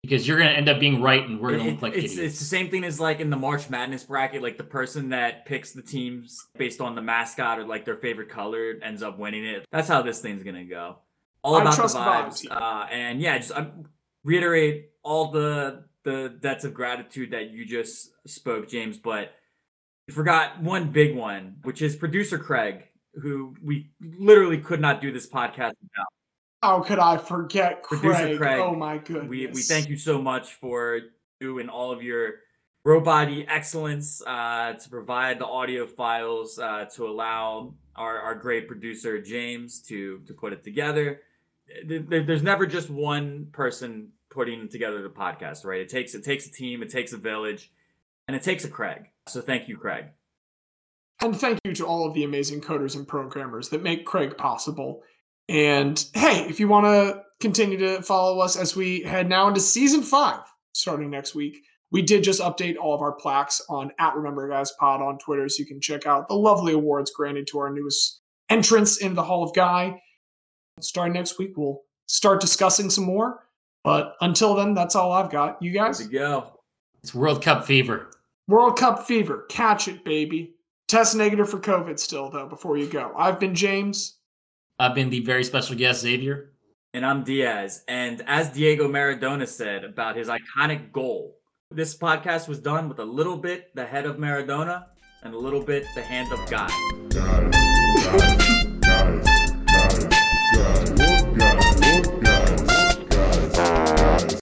[0.06, 2.12] Because you're going to end up being right and we're going to look like it's,
[2.12, 2.32] idiots.
[2.32, 5.46] it's the same thing as like in the March Madness bracket, like the person that
[5.46, 9.44] picks the teams based on the mascot or like their favorite color ends up winning
[9.44, 9.66] it.
[9.70, 10.98] That's how this thing's gonna go.
[11.42, 13.68] All about the trust vibes, vibes, uh, and yeah, just I
[14.24, 18.98] reiterate all the the debts of gratitude that you just spoke, James.
[18.98, 19.32] But
[20.06, 25.12] you forgot one big one, which is producer Craig, who we literally could not do
[25.12, 26.06] this podcast without.
[26.66, 28.00] How could I forget Craig?
[28.02, 29.28] Producer Craig, oh my goodness.
[29.28, 31.00] We we thank you so much for
[31.40, 32.34] doing all of your
[32.84, 39.20] robot excellence uh, to provide the audio files uh, to allow our, our great producer
[39.22, 41.20] James to to put it together.
[41.84, 45.80] There- there- there's never just one person putting together the podcast, right?
[45.80, 47.70] It takes it takes a team, it takes a village,
[48.26, 49.10] and it takes a Craig.
[49.28, 50.06] So thank you, Craig.
[51.22, 55.02] And thank you to all of the amazing coders and programmers that make Craig possible.
[55.48, 59.60] And hey, if you want to continue to follow us as we head now into
[59.60, 60.40] season five,
[60.74, 61.58] starting next week,
[61.92, 65.48] we did just update all of our plaques on at Remember Guys Pod on Twitter,
[65.48, 69.22] so you can check out the lovely awards granted to our newest entrance into the
[69.22, 70.02] Hall of Guy.
[70.80, 73.44] Starting next week, we'll start discussing some more.
[73.84, 75.62] But until then, that's all I've got.
[75.62, 76.58] You Good guys, to go.
[77.02, 78.10] it's World Cup fever.
[78.48, 80.54] World Cup fever, catch it, baby.
[80.88, 83.12] Test negative for COVID still, though, before you go.
[83.16, 84.15] I've been James.
[84.78, 86.50] I've been the very special guest, Xavier.
[86.92, 87.82] And I'm Diaz.
[87.88, 91.38] And as Diego Maradona said about his iconic goal,
[91.70, 94.86] this podcast was done with a little bit the head of Maradona
[95.22, 96.70] and a little bit the hand of God.
[97.08, 98.35] God, God,